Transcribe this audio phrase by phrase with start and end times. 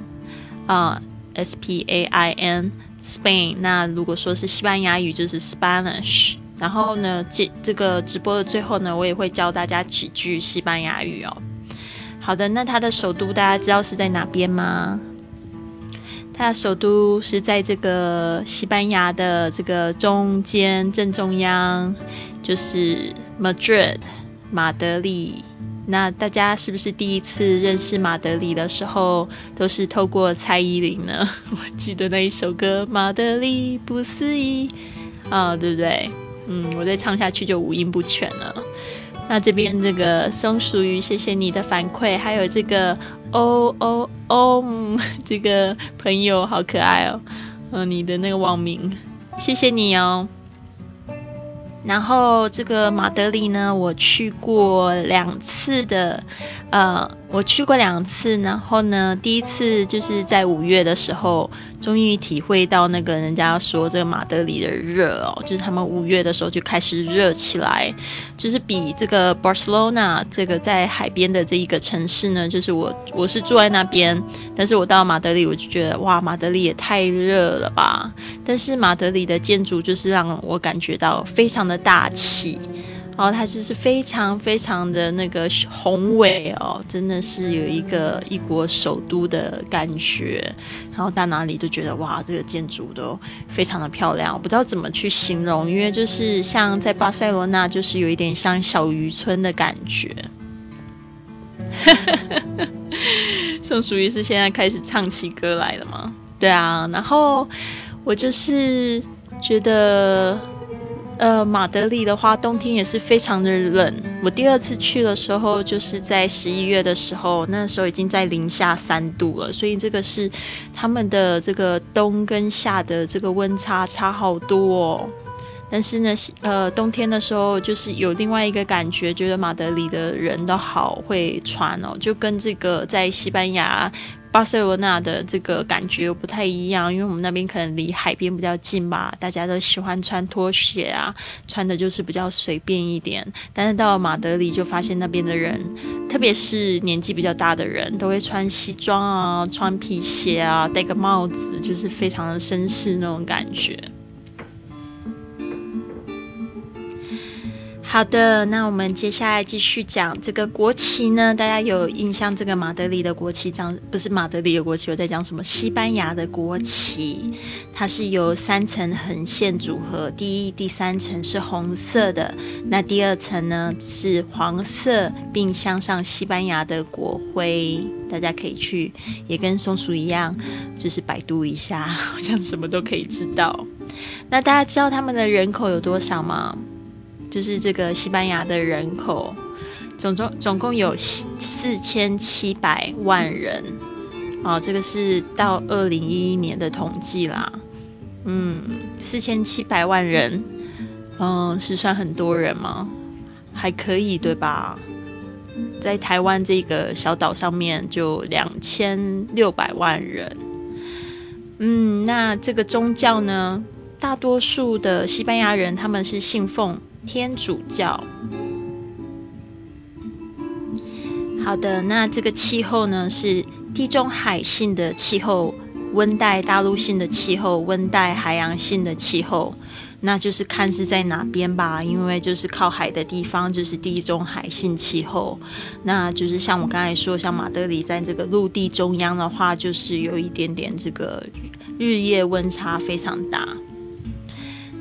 [0.68, 1.02] 啊
[1.34, 3.58] ，S P A I N，Spain。
[3.60, 6.36] 那如果说是西班牙语，就是 Spanish。
[6.60, 11.38] 然后呢，这这个直播的最后呢，我也会教大家几句西班牙语哦。
[12.22, 15.00] 好的，那它的首都大家知道是在哪边吗？
[16.34, 21.94] 它的首都是在这个西班牙的这个中间正中央，
[22.42, 23.98] 就是 Madrid，
[24.54, 25.44] 马德里。
[25.86, 31.28] 那大家是不是第一次认识马德里的时候，都是透过蔡依林呢？
[31.52, 34.70] 我记得那一首歌《马德里不思议》
[35.30, 36.10] 啊，对不对？
[36.48, 38.56] 嗯，我再唱下去就五音不全了。
[39.28, 42.98] 那这边这个松鼠鱼，谢谢你的反馈，还有这个
[43.32, 44.64] 哦哦哦，
[45.26, 47.20] 这个朋友好可爱哦，
[47.72, 48.90] 嗯，你的那个网名，
[49.38, 50.28] 谢谢你哦。
[51.84, 56.24] 然后这个马德里呢，我去过两次的，
[56.70, 61.50] 呃，我去过两次，然后呢，第一次就是在五月的时候，
[61.84, 67.94] 终于体会到那个人家说这个马德里的热哦，就是他们五月的时候就开始热起来，
[68.38, 74.24] 就是比这个 Barcelona 这个在海边的这一个城市呢，就是我我是住在那边，
[74.56, 78.10] 但是我到马德里我就觉得哇，马德里也太热了吧，
[78.46, 82.58] 但是马德里的建筑就是让我感觉到非常的大气。
[83.16, 90.52] 然后它就是非常非常的那个宏伟哦，真的是有一个一国首都的感觉。
[90.92, 94.34] 然后到哪里都觉得哇，这个建筑都非常的漂亮。
[94.34, 100.16] 我不知道怎么去形容，因为就是像在巴塞罗那，就是有一点像小渔村的感觉。
[103.64, 106.14] 宋淑瑜是现在开始唱起歌来了吗？
[106.40, 107.48] 对啊，然后
[108.04, 109.02] 我就是
[109.42, 110.40] 觉得。
[111.24, 113.94] 呃，马德里的话，冬天也是非常的冷。
[114.22, 120.30] 我第二次去的时候，就是在十一月的时候，那时候已经在零下三度了，所以这个是
[120.74, 124.86] 他们的这个冬跟夏的这个温差差好多。
[124.86, 125.10] 哦。
[125.72, 133.90] 但是呢，呃，冬天的时候就是有另外一个感觉，觉得马德里的人都好会穿哦，就跟这个在西班牙。
[134.34, 141.14] 巴塞罗那的这个感觉不太一样，因为我们那边可能离海边比较近吧，大家都喜欢穿拖鞋啊，
[141.48, 143.24] 穿的就是比较随便一点。
[143.54, 145.64] 但是到了马德里，就发现那边的人，
[146.10, 153.80] 特别是年纪比较大的人，都会穿西装啊，穿皮鞋啊，戴个帽子，就是非常的绅士那种感觉。
[157.94, 161.32] 好的，那我们接下来继续讲这个国旗呢。
[161.36, 165.44] 大家有印象，这个马德里的国旗长不是马德里的国旗，我在讲什么？
[165.44, 167.32] 西班牙的国旗，
[167.72, 172.34] 它是由三层横线组合，第一、第三层是红色的，
[172.66, 177.80] 那第二层呢是黄色，并镶上西班牙的国徽。
[178.10, 178.92] 大家可以去，
[179.28, 180.36] 也跟松鼠一样，
[180.76, 183.64] 就是百度一下，好像什么都可以知道。
[184.32, 186.58] 那大家知道他们的人口有多少吗？
[187.34, 189.36] 就是这个西班牙的人口，
[189.98, 193.64] 总总总共有四千七百万人，
[194.44, 197.52] 哦，这个是到二零一一年的统计啦，
[198.26, 198.62] 嗯，
[199.00, 200.44] 四千七百万人，
[201.18, 202.88] 嗯，是算很多人吗？
[203.52, 204.78] 还可以对吧？
[205.82, 210.38] 在台湾这个小岛上面就两千六百万人，
[211.58, 213.64] 嗯，那这个宗教呢，
[214.00, 216.80] 大多数的西班牙人他们是信奉。
[217.06, 218.04] 天主教。
[221.46, 225.54] 好的，那这个气候呢是地中海性的气候，
[225.94, 229.54] 温带大陆性的气候，温带海洋性的气候，
[230.00, 231.84] 那就是看是在哪边吧。
[231.84, 235.38] 因为就是靠海的地方就是地中海性气候，
[235.84, 241.22] 那就是像我刚才说，像马德里在这个陆地中央的话，就是有一点点这个
[241.78, 243.46] 日夜温差非常大。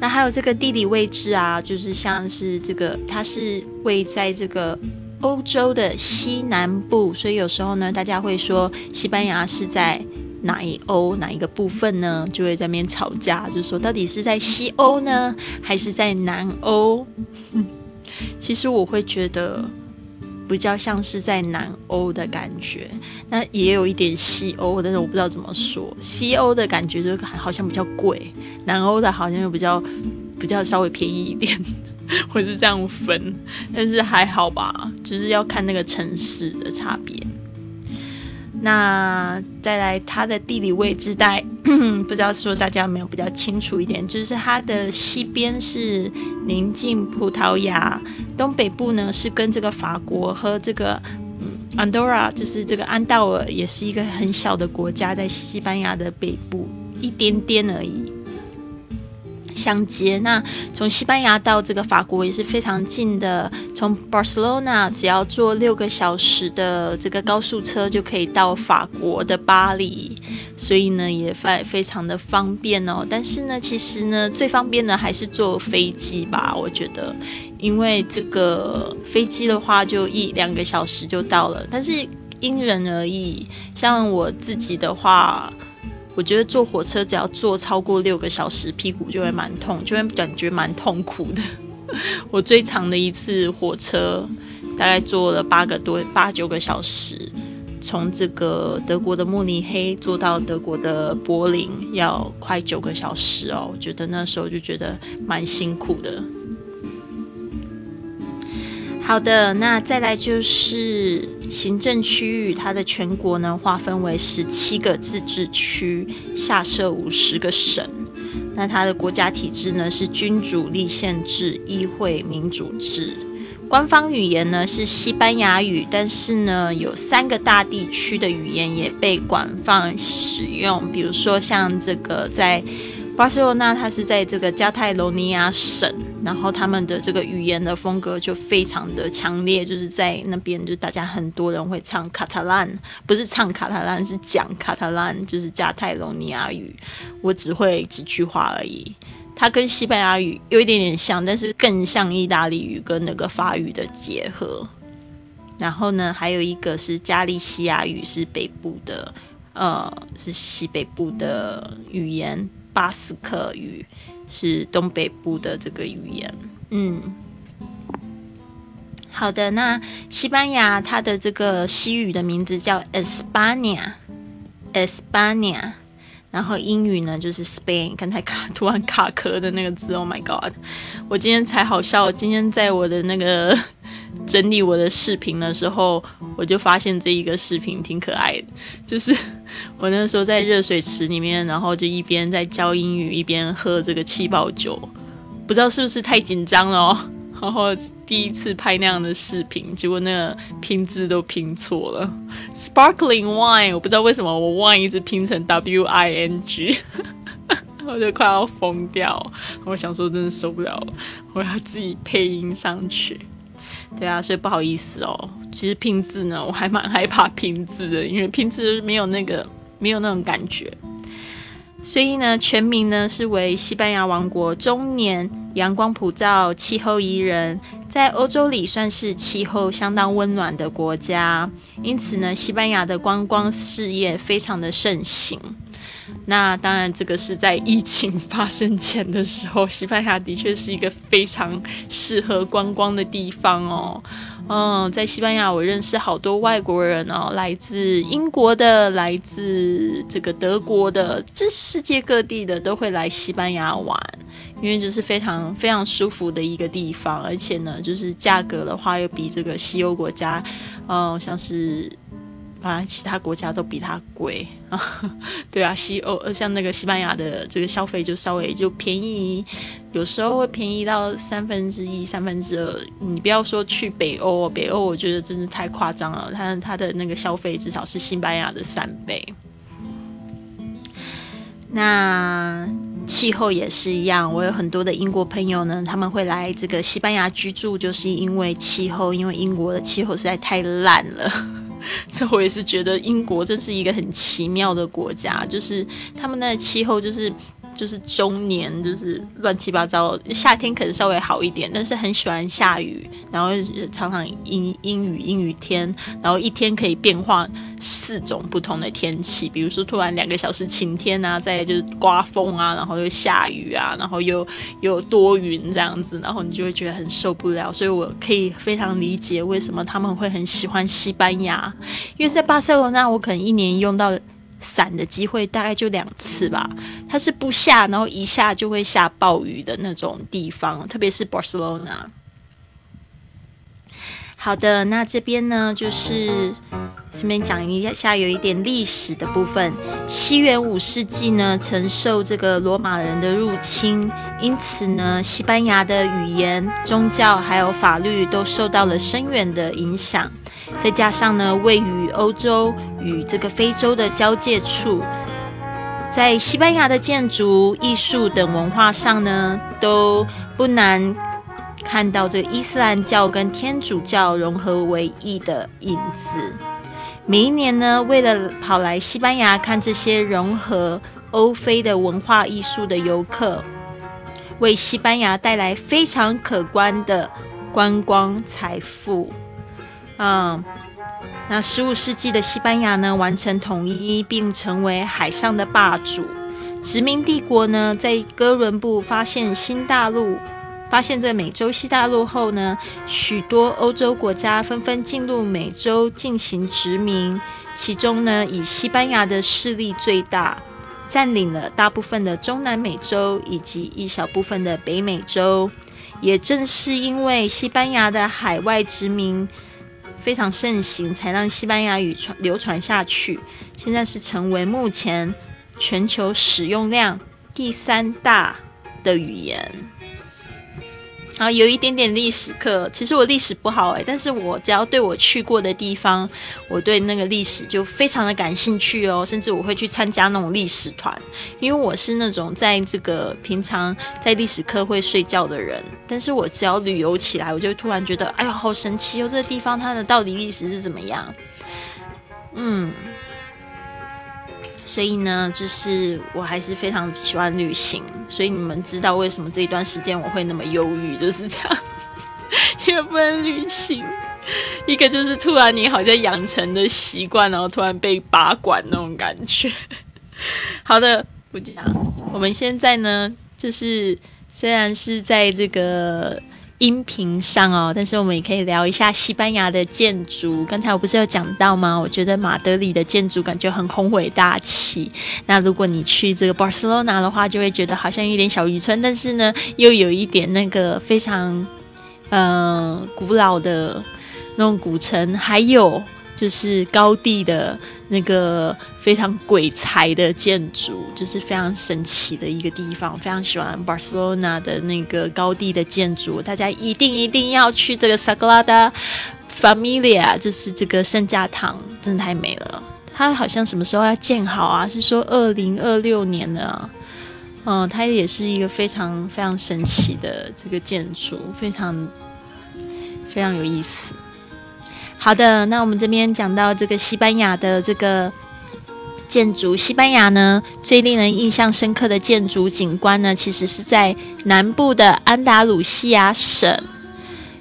[0.02, 4.76] 那还有这个地理位置啊，就是像是这个，它是位在这个
[5.20, 10.04] 欧洲的西南部，所以有时候呢，大家会说西班牙是在
[10.42, 12.26] 哪一欧哪一个部分呢？
[12.32, 15.32] 就会在那边吵架，就说到底是在西欧呢，
[15.62, 17.06] 还是在南欧？
[18.40, 19.64] 其实我会觉得。
[20.48, 22.90] 比较像是在南欧的感觉，
[23.30, 25.94] 那也有一点西欧，但是我不知道怎么说。
[25.98, 28.32] 西欧的感觉就好像比较贵，
[28.66, 29.82] 南欧的好像又比较
[30.38, 31.58] 比较稍微便宜一点，
[32.28, 33.34] 或是这样分，
[33.72, 37.16] 但是还好吧，就是要看那个城市的差别。
[38.64, 41.44] 那再来，它的地理位置在，
[42.06, 46.08] 不知道说大家有没有比较清楚一点，就是它的西边是
[46.46, 48.00] 临近葡萄牙，
[48.36, 50.94] 东北部呢是跟这个法国和这个
[51.40, 56.68] 嗯安多拉，就是这个安道尔，也是一个很小的国家，在西班牙的北部
[57.00, 58.11] 一点点而已。
[59.54, 60.42] 相接，那
[60.72, 70.14] 从西班牙到这个法国也是非常近的，从 Barcelona 只要坐六个小时的这个高速车就可以到法国的巴黎，
[70.56, 73.06] 所以呢也非非常的方便哦。
[73.08, 77.14] 但是呢，其实呢最方便的还是坐飞机吧，我觉得，
[77.58, 82.06] 因为这个飞机的话就一两个小时就到了，但是
[82.40, 85.52] 因人而异，像我自己的话。
[86.14, 91.42] 我觉得坐火车只要坐超过六个小时，屁股就会蛮痛，就会感觉蛮痛苦的。
[92.30, 94.26] 我最长的一次火车
[94.78, 97.30] 大概坐了八个多八九个小时，
[97.80, 103.70] 从这个德国的慕尼黑坐到德国的柏林，要快九个小时哦。
[103.72, 106.22] 我觉得那时候就觉得蛮辛苦的。
[109.12, 117.86] 好的，那再来就是行政区域，它的全国呢划分为十七个自治区，下设五十个省。
[118.54, 123.12] 那它的国家体制呢是君主立宪制、议会民主制。
[123.68, 132.64] 官方语言呢是西班牙语，但是呢有三个大地区的语言也被广泛使用，比如说像这个在
[133.14, 142.68] 巴塞罗那，它是在这个加泰罗尼亚省，然后他们的这个语言的风格就非常的强烈，就是在那边就大家很多人会唱卡塔兰，
[143.06, 146.74] 不是唱卡塔兰，是讲卡塔兰，就是加泰罗尼亚语。
[147.20, 148.92] 我只会几句话而已。
[149.36, 154.66] 它跟西班牙语有一点点像，但是更像意大利语跟那个法语的结合。
[155.58, 159.14] 然后呢，还有一个是加利西亚语，是北部的，
[159.52, 162.48] 呃，是西北部的语言。
[162.72, 163.86] 巴斯克语
[164.28, 166.34] 是东北部的这个语言。
[166.70, 167.00] 嗯，
[169.10, 175.72] 好的，那西班牙它的这个西语的名字叫 España，España。
[176.30, 180.54] 然后英语呢就是 Spain，刚才卡突然卡壳的那个字，Oh my God！
[181.06, 183.54] 我今天才好笑，今天在我的那个
[184.26, 186.02] 整理我的视频的时候，
[186.36, 188.44] 我就发现这一个视频挺可爱的，
[188.86, 189.14] 就是
[189.78, 194.76] 我那时候在热水池里面，然后就一边在教英语，一边喝这个气泡酒，
[195.46, 196.98] 不知道是不是太紧张了哦。
[197.40, 197.74] 然后
[198.06, 202.08] 第一次拍那样的视频，结果那个拼字都拼错了。
[202.54, 206.78] Sparkling wine，我不知道为什么我 wine 一直拼成 W I N G，
[207.84, 209.32] 我就快要疯掉。
[209.64, 210.86] 我想说真的受不了了，
[211.32, 213.20] 我要自己配音上去。
[213.98, 215.28] 对啊，所以不好意思哦。
[215.52, 219.46] 其实拼字呢，我还蛮害怕拼字的，因为拼字没有那个
[219.78, 220.72] 没有那种感觉。
[221.84, 231.50] 所以呢，全名呢是为西班牙王国中年阳光普照、气候宜人，在欧洲里算是气候相当温暖的国家。
[231.82, 235.38] 因此呢，西班牙的观光事业非常的盛行。
[236.26, 244.02] 那当然，这个是在疫情发生前的时候，西班牙的确是一个非常适合观光的地方哦。
[244.48, 253.98] 嗯，在西班牙，我认识好多外国人哦，来自英国的，来自这个德国的，这世界各地的都会来西班牙玩，
[254.60, 260.42] 因为就是非常非常舒服的一个地方，而且呢，就是价格的话又比这个西欧国家，
[260.88, 261.90] 嗯，像是。
[262.62, 264.80] 反正，其他国家都比它贵啊，
[265.50, 269.44] 对啊，西欧像那个西班牙的这个消费就稍微就便宜，
[269.90, 272.80] 有时候会便宜到三分之一、三分之二。
[273.00, 279.26] 你不要说去北欧，北欧我觉得真是太夸张了，它它的那个消费至少是西班牙的三倍。
[281.74, 282.68] 那
[283.06, 291.61] 气候也是一样，我有很多的英国朋友呢，他们会来这个西班牙居住，就是因为气候，因为英国的气候实在太烂了。
[292.10, 297.32] 这我也是觉得英国真是一个很奇妙的国家，就是他们那气候就是
[297.74, 300.18] 就是中年，就是乱七八糟。
[300.30, 303.50] 夏天可能稍微好一点，但是很喜欢下雨，然后
[303.90, 307.48] 常常阴阴雨阴雨天，然后一天可以变化
[307.80, 314.46] 四种不同的天气，比如说突然两个小时晴天啊，再就是刮风啊，然后又下雨啊，然后又
[314.80, 317.72] 又多云这样子，然后你就会觉得很受不了。
[317.72, 321.72] 所以我可以非常理解为什么他们会很喜欢西班牙，
[322.16, 324.12] 因为在巴塞罗那，我可能一年用到。
[324.62, 326.70] 伞的机会大概就两次吧，
[327.08, 332.06] 它是不下，然后一下就会下暴雨的那种地方，特别是 Barcelona。
[334.44, 336.52] 好的，那这边呢就是
[337.12, 339.72] 顺便讲一下，有一点历史的部分。
[340.08, 350.28] 西元五世纪呢，曾受这个罗马人的入侵，因此呢，西班牙的语言、宗教还有法律都受到了深远的影响。
[350.80, 355.00] 再加上呢，位于欧洲与这个非洲的交界处，
[356.10, 361.14] 在西班牙的建筑、艺术等文化上呢，都不难
[361.92, 366.38] 看到这伊斯兰教跟天主教融合为一的影子。
[367.26, 370.98] 每一年呢，为了跑来西班牙看这些融合
[371.32, 373.62] 欧非的文化艺术的游客，
[374.58, 377.30] 为西班牙带来非常可观的
[377.74, 379.30] 观光财富。
[380.16, 380.64] 嗯，
[381.50, 386.24] 那十五世纪的西班牙呢，完成统一并成为海上的霸主。
[386.82, 390.38] 殖民帝国呢，在哥伦布发现新大陆、
[390.92, 397.40] 发现这美洲西大陆后呢，许多欧洲国家纷纷进入美洲进行殖民。
[397.74, 400.62] 其中呢，以西班牙的势力最大，
[401.08, 405.70] 占领了大部分的中南美洲以及一小部分的北美洲。
[406.20, 409.48] 也正是因为西班牙的海外殖民
[410.20, 413.40] 非常盛行，才让西班牙语传流传下去。
[413.78, 415.34] 现在是成为目前
[415.78, 417.18] 全球使用量
[417.54, 418.56] 第三大
[419.02, 419.88] 的语言。
[421.38, 426.28] 然后有一点点历史课，其实我历史不好诶，但是我只要对我去过的地方，
[426.68, 431.16] 我对那个历史就非常的感兴趣哦，甚至我会去参加那种历史团，
[431.58, 441.34] 因为我是那种在这个平常在历史课会睡觉的人，但是我只要旅游起来，我就突然觉得，哎呀，好神奇哦，这个地方它的到底历史是怎么样？
[442.54, 442.92] 嗯。
[444.92, 451.78] 所以呢，就是我还是非常喜欢旅行，所以你们知道为什么这一段时间我会那么忧郁，就是这样，
[452.86, 454.04] 因为不能旅行。
[454.86, 459.72] 一个就是突然你好像养成的习惯，然后突然被拔管那种感觉。
[460.84, 461.82] 好的，不讲。
[462.30, 464.18] 我们现在呢，就是
[464.50, 466.38] 虽然是在这个。
[466.82, 470.64] 音频上哦，但是我们也可以聊一下西班牙的建筑。
[470.64, 471.96] 刚才我不是有讲到吗？
[471.96, 475.08] 我觉得马德里的建筑感觉很宏伟大气。
[475.46, 481.64] 那如果你去这个巴塞罗那的话，就会觉得好像有点小渔村，但是呢，又有一点那个非常
[482.30, 484.02] 嗯古老的
[484.56, 486.02] 那种古城，还有
[486.34, 487.78] 就是高地的。
[488.12, 493.16] 那个非常鬼才的建筑，就是非常神奇的一个地方。
[493.16, 498.92] 非常喜欢巴塞罗那的那个高地的建筑，大家一定一定要去这个 Sagrada
[499.58, 502.82] Familia，就是这个圣家堂，真的太美了。
[503.14, 504.86] 它好像什么时候要建好啊？
[504.86, 506.90] 是说二零二六年呢。
[507.64, 512.08] 嗯，它也是一个非常非常神奇的这个建筑，非常
[513.32, 514.11] 非常有意思。
[515.24, 518.30] 好的，那我们这边讲到这个西班牙的这个
[519.28, 526.76] 建筑，西班牙呢最令人印象深刻的建筑景观呢，其实是在南部的安达鲁西亚省。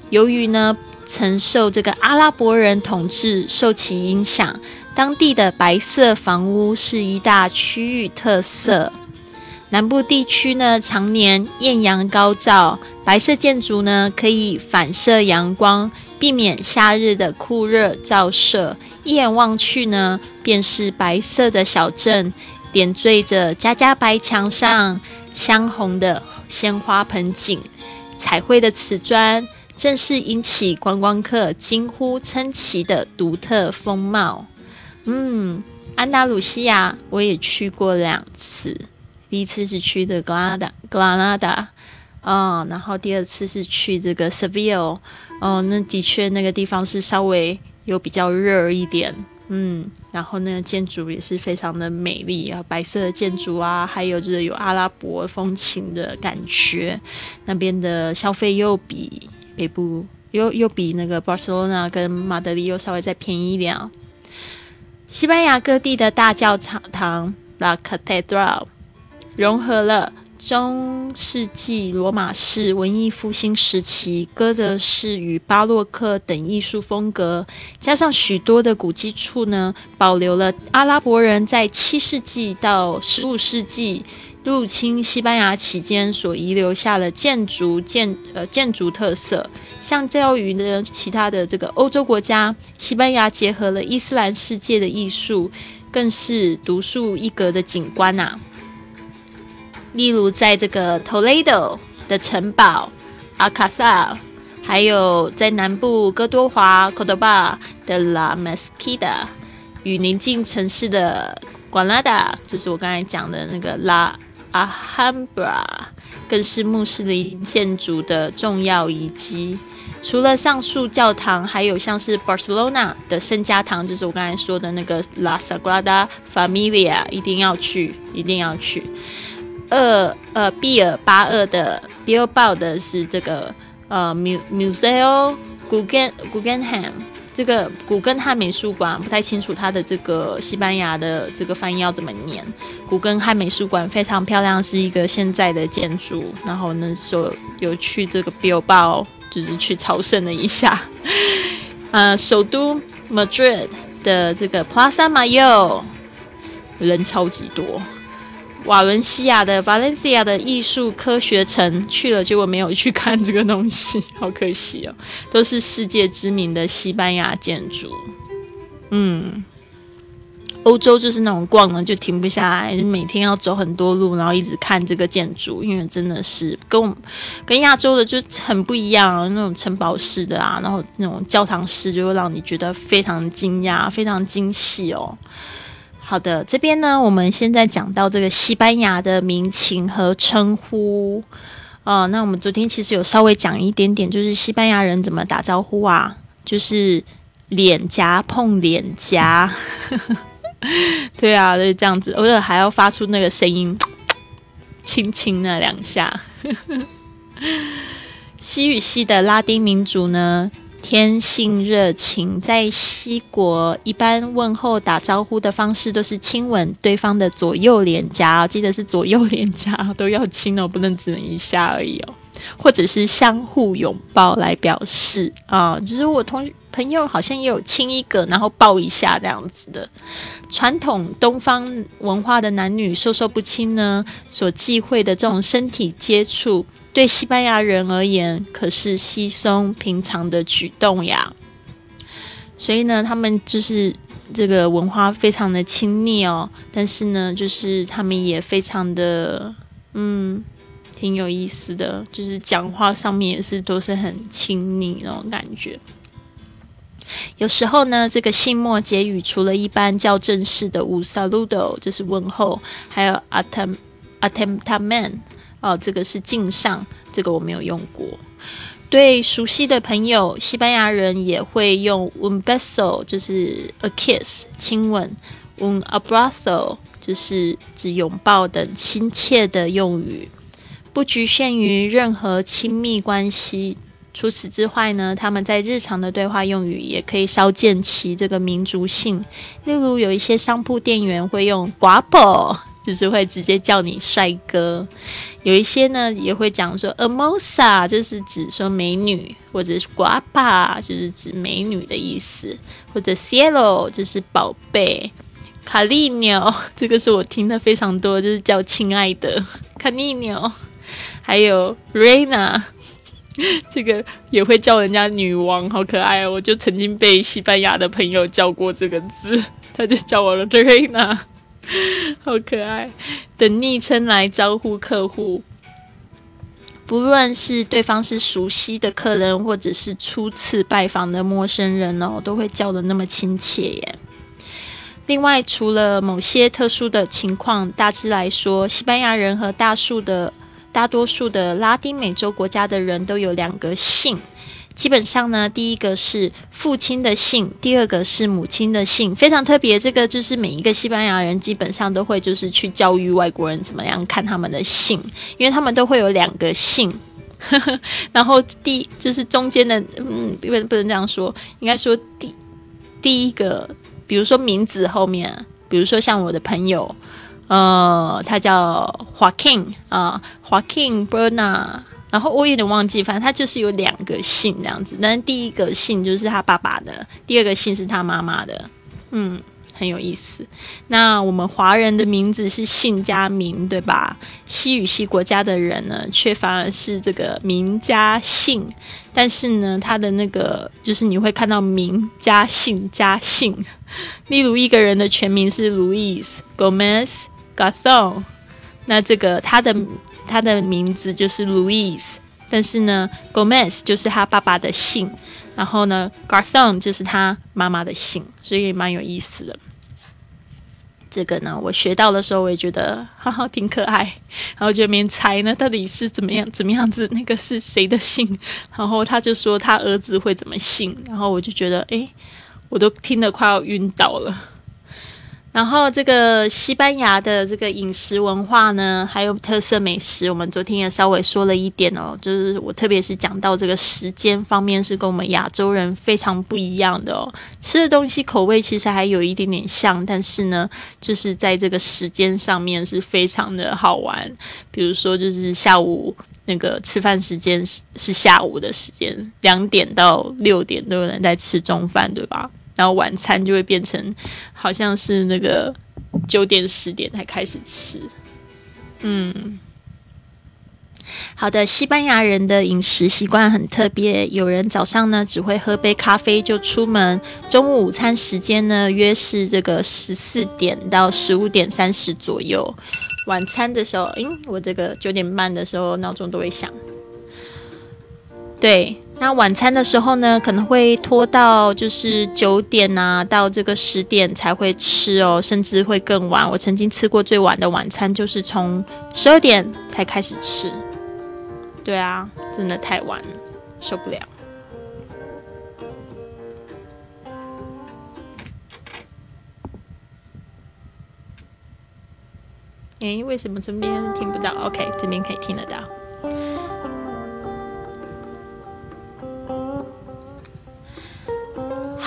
[0.09, 0.75] 由于呢
[1.05, 4.59] 曾受这个阿拉伯人统治，受其影响，
[4.95, 8.91] 当地的白色房屋是一大区域特色。
[9.69, 15.91] 南部地区呢常年艳阳高照，白色建筑呢可以反射阳光。
[16.21, 22.31] 避免夏日的酷热照射，一眼望去呢，便是白色的小镇，
[22.71, 25.01] 点缀着家家白墙上
[25.33, 27.59] 香红的鲜花盆景，
[28.19, 34.45] 彩绘的瓷砖，正是引起观光客惊呼称奇的独特风貌。
[35.05, 35.63] 嗯，
[35.95, 38.79] 安达鲁西亚我也去过两次，
[39.27, 41.69] 第一次是去的格拉达，格拉纳达，
[42.21, 44.99] 嗯，然后第二次是去这个 Seville。
[45.41, 49.11] 哦，那的确那个地方是稍微有比较热一点，
[49.47, 57.01] 嗯，然后那个建筑也是非常的美丽啊，白色的建筑啊，还有就是有阿拉伯风情的感觉。
[57.45, 63.89] 那边的消费又比北部又又比那个巴塞罗那跟马德里又稍微再便宜一点啊。
[65.07, 68.67] 西班牙各地的大教堂 La Catedral
[69.35, 70.13] 融合了。
[70.43, 77.45] 中世纪罗马式文艺复兴时期哥德式与巴洛克等艺术风格，
[77.79, 84.03] 加上许多的古迹处呢，保留了阿拉伯人在七世纪到十五世纪
[84.43, 89.47] 入侵西班牙期间所遗留下的建筑建呃建筑特色。
[89.79, 95.51] 相较于呢其他的这个欧洲国家，西班牙结合了伊斯兰世界的艺术，
[95.91, 98.39] 更是独树一格的景观呐。
[99.93, 101.77] 例如，在这个 Toledo
[102.07, 102.89] 的城堡
[103.37, 104.17] 阿卡萨，
[104.63, 109.25] 还有在南部哥多华 Cordoba 的 La Mezquita，
[109.83, 111.39] 与邻近城市的
[111.71, 114.15] Granada，就是我刚才讲的那个 La
[114.53, 115.63] Alhambra，
[116.29, 119.57] 更是穆斯林建筑的重要遗迹。
[120.03, 128.83] 除了上述教堂，还有像是 Barcelona 的圣家堂，就是我刚才说的那个 La Sagrada Familia，一定要去，一定要去。
[129.71, 133.53] 二呃，毕尔巴二的 Bilbao 的是这个
[133.87, 135.35] 呃，Museo
[135.69, 136.91] Guggen Guggenheim，
[137.33, 142.45] 这个古根汉美术馆不太清楚它的这个西班牙的这个翻译要怎么念。
[142.89, 146.33] 古根汉美术馆非常漂亮，是一个现在的建筑。
[146.45, 150.81] 然后呢，说有去这个 Bilbao，就是去朝圣了一下。
[151.91, 153.67] 呃，首都 Madrid
[154.03, 155.81] 的这个 Plaza Mayor，
[156.77, 157.81] 人超级多。
[158.65, 164.93] 瓦伦西亚的 Valencia 的艺术科学城去了，结果没有去看这个东西，好可惜哦。
[165.31, 167.91] 都是世界知名的西班牙建筑。
[168.91, 169.43] 嗯，
[170.63, 176.95] 欧洲就是那种逛呢就停不下来，每天要走很多路，然后一直看这个建筑，因为真的是跟我们
[177.45, 185.17] 跟亚洲的就很不一样，那种城堡式的啊，然后那种教堂式就会让你觉得非常惊讶、非常惊喜哦。
[186.11, 191.23] 好的，这边呢，我们现在讲到这个西班牙的民情和称呼
[191.85, 192.05] 哦。
[192.07, 197.01] 那我们昨天其实有稍微讲一点点，就是西班牙人怎么打招呼啊，就是
[197.47, 199.49] 脸颊碰脸颊。
[201.17, 203.79] 对啊，就是这样子，偶尔还要发出那个声音，
[204.83, 206.19] 轻轻那两下。
[208.37, 222.13] 西语西的拉丁民族呢，天性热情，在西国一般问候打招呼的方式都是亲吻对方的左右脸颊，记得是左右脸颊都要亲哦，不能只能一下而已哦，
[222.57, 229.87] 或者是相互拥抱来表示啊，就是我同朋友好像也有亲一个，然后抱一下这样子的。
[230.49, 241.33] 传统东方文化的男女授受不亲呢，所忌讳的这种身体接触，对西班牙人而言可是稀松平常的举动呀。
[242.57, 243.95] 所以呢，他们就是
[244.33, 249.55] 这个文化非常的亲密哦，但是呢，就是他们也非常的
[249.93, 250.43] 嗯，
[250.95, 255.79] 挺有意思的，就是讲话上面也是都是很亲密那种感觉。
[257.37, 263.75] 有时候呢，这个信末结语除了一般较正式的五 saludo 就是问候，还有 “atem
[264.21, 265.13] atemtamen”
[265.61, 268.05] 哦，这个是敬上，这个我没有用过。
[268.89, 275.15] 对熟悉的朋友，西班牙人也会用 un beso 就是 a kiss 亲吻
[275.59, 280.27] ，un abrazo 就是指拥抱等亲切的用语，
[280.91, 283.77] 不局限于任何亲密关系。
[284.13, 289.23] 除此之外呢，他们在日常的对话用语也可以稍见其这个民族性。
[289.63, 294.85] 例如，有一些商铺店员会用 “guapo”，就是会直接叫你帅哥；
[295.43, 302.55] 有一些呢，也会讲说 “amosa”，就是指说美女，或者是 “guapa”，就是指美女的意思；
[302.93, 305.11] 或者 “cielo”，就是宝贝
[305.63, 309.45] 卡利牛这个是我听的非常多，就是叫亲爱的
[309.77, 310.51] 卡利牛
[311.21, 312.61] 还有 “reina”。
[313.73, 316.31] 这个也会叫人家女王，好可爱哦！
[316.31, 319.41] 我就曾经被西班牙的朋友叫过这个字，
[319.73, 321.17] 他就叫我了 r e n a
[322.23, 322.89] 好可爱。
[323.37, 325.41] 等昵称来招呼客户，
[326.85, 333.95] 不论是对方是熟悉的客人，或者是初次拜访的陌生人哦，都会叫的那么亲切耶。
[335.07, 340.33] 另外，除了某些特殊的情况，大致来说，西班牙人和大数的。
[340.73, 344.17] 大多数的拉丁美洲国家的人都有两个姓，
[344.75, 349.79] 基本上呢，第一个是父亲的姓，第二个是母亲的姓，非常特别。
[349.79, 354.99] 这个就是每一个西班牙人基本上都会就是去教育外国人怎么样看他们的姓，
[355.37, 356.93] 因为他们都会有两个姓。
[358.11, 362.33] 然后第就是中间的，嗯，不能不能这样说，应该说第
[363.01, 363.69] 第一个，
[364.05, 366.95] 比如说名字后面，比如说像我的朋友。
[367.47, 368.87] 呃，他叫
[369.19, 371.67] Joaquin 啊，Joaquin Berna，
[372.11, 378.69] 然后我有点忘记，反正他就是有两个姓这样子，但是第一个姓就是他爸爸的，第二个姓是他妈妈的，
[379.11, 379.41] 嗯，
[379.73, 380.45] 很有意思。
[380.89, 384.17] 那我们华人的名字是姓加名，对吧？
[384.45, 388.69] 西语系国家的人呢，却反而是这个名加姓，
[389.13, 393.65] 但是呢，他的那个就是你会看到名加姓加姓，
[394.27, 397.23] 例如一个人的全名是 Luis Gomez。
[397.53, 398.23] Gathon，
[398.85, 399.75] 那这个他的
[400.27, 402.17] 他的名字就是 Louis，
[402.49, 405.09] 但是呢，Gomez 就是他爸爸的姓，
[405.55, 409.57] 然后呢，Garthon 就是他妈妈的姓，所以蛮有意思的。
[411.09, 414.03] 这个呢，我学到的时候我也觉得哈哈挺可爱，
[414.57, 418.39] 然后就边猜呢到底是怎么样怎么样子，那个是谁的姓，
[418.77, 422.07] 然后他就说他儿子会怎么姓，然后我就觉得哎，
[422.69, 424.50] 我都听得快要晕倒了。
[425.51, 432.17] 然后这个西班牙的这个饮食文化呢，还有特色美食，我们昨天也稍微说了一点哦。
[432.21, 437.29] 就是我特别是讲到这个时间方面，是跟我们亚洲人非常不一样的哦。
[437.59, 440.69] 吃的东西口味其实还有一点点像，但是呢，
[441.01, 444.31] 就是在这个时间上面是非常的好玩。
[444.71, 452.49] 比如说，就是下午那个吃饭时间是是下午的时间，两点到六点都有人在吃中饭，对吧？
[452.75, 454.15] 然后晚餐就会变成，
[454.53, 455.73] 好像是那个
[456.27, 457.99] 九点十点才开始吃，
[459.01, 459.59] 嗯。
[461.35, 472.73] 好的，西班牙人的饮食习惯很特别，有人早上呢只会喝杯咖啡就出门，中午午餐时间呢约是这个十四点到十五点三十左右，
[473.27, 476.71] 晚餐的时候，诶，我这个九点半的时候闹钟都会响。
[478.61, 486.49] 对，那晚餐的时候呢，可能会拖到就是九点啊，到这个十点才会吃哦，甚至会更晚。
[486.49, 490.71] 我曾经吃过最晚的晚餐，就是从十二点才开始吃。
[491.83, 493.27] 对啊，真的太晚了，
[493.79, 494.17] 受不了。
[503.01, 505.77] 诶，为什么这边听不到？OK，这边可以听得到。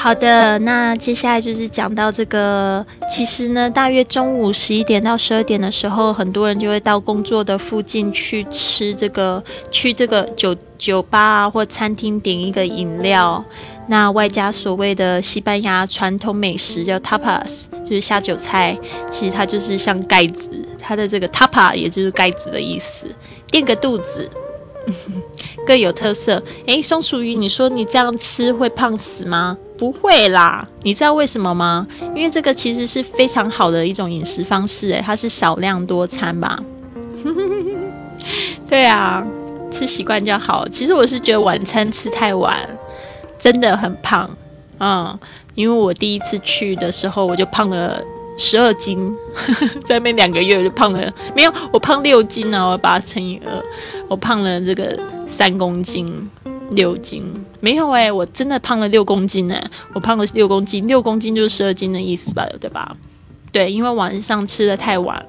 [0.05, 2.85] 好的，那接下来就是讲到这个。
[3.11, 13.43] 其实呢，大约中午十一点到十二点的时候，很多人就会到工作的附近去吃这个，去这个酒酒吧啊或餐厅点一个饮料，
[13.87, 18.79] 那外加所谓的西班牙传统美食叫 tapas，就是下酒菜。
[19.11, 23.07] 其实它就是像盖子，它的这个 tapa 也就是盖子的意思，
[23.51, 24.31] 垫个肚子。
[25.66, 26.42] 各有特色。
[26.66, 29.57] 诶，松鼠鱼，你说你这样吃会胖死吗？
[29.77, 30.66] 不会啦。
[30.83, 31.87] 你知道为什么吗？
[32.14, 34.90] 因为这个其实是非常好的一种饮食方式。
[34.90, 36.59] 诶，它是少量多餐吧？
[38.68, 39.25] 对啊，
[39.70, 40.66] 吃习惯就好。
[40.68, 42.59] 其实我是觉得晚餐吃太晚，
[43.38, 44.29] 真的很胖。
[44.81, 45.18] 嗯，
[45.55, 48.03] 因为我第一次去的时候，我就胖了
[48.37, 49.14] 十二斤，
[49.85, 52.68] 在那两个月就胖了，没有，我胖六斤呢。
[52.68, 53.53] 我把它乘以二，
[54.09, 54.99] 我胖了这个。
[55.27, 56.31] 三公斤
[56.70, 57.25] 六斤
[57.59, 59.61] 没有哎，我真的胖了六公斤呢。
[59.92, 62.94] 我胖了六公斤，六公斤就是十二斤的意思吧，对吧？
[63.51, 65.27] 对，因为晚上吃的太晚，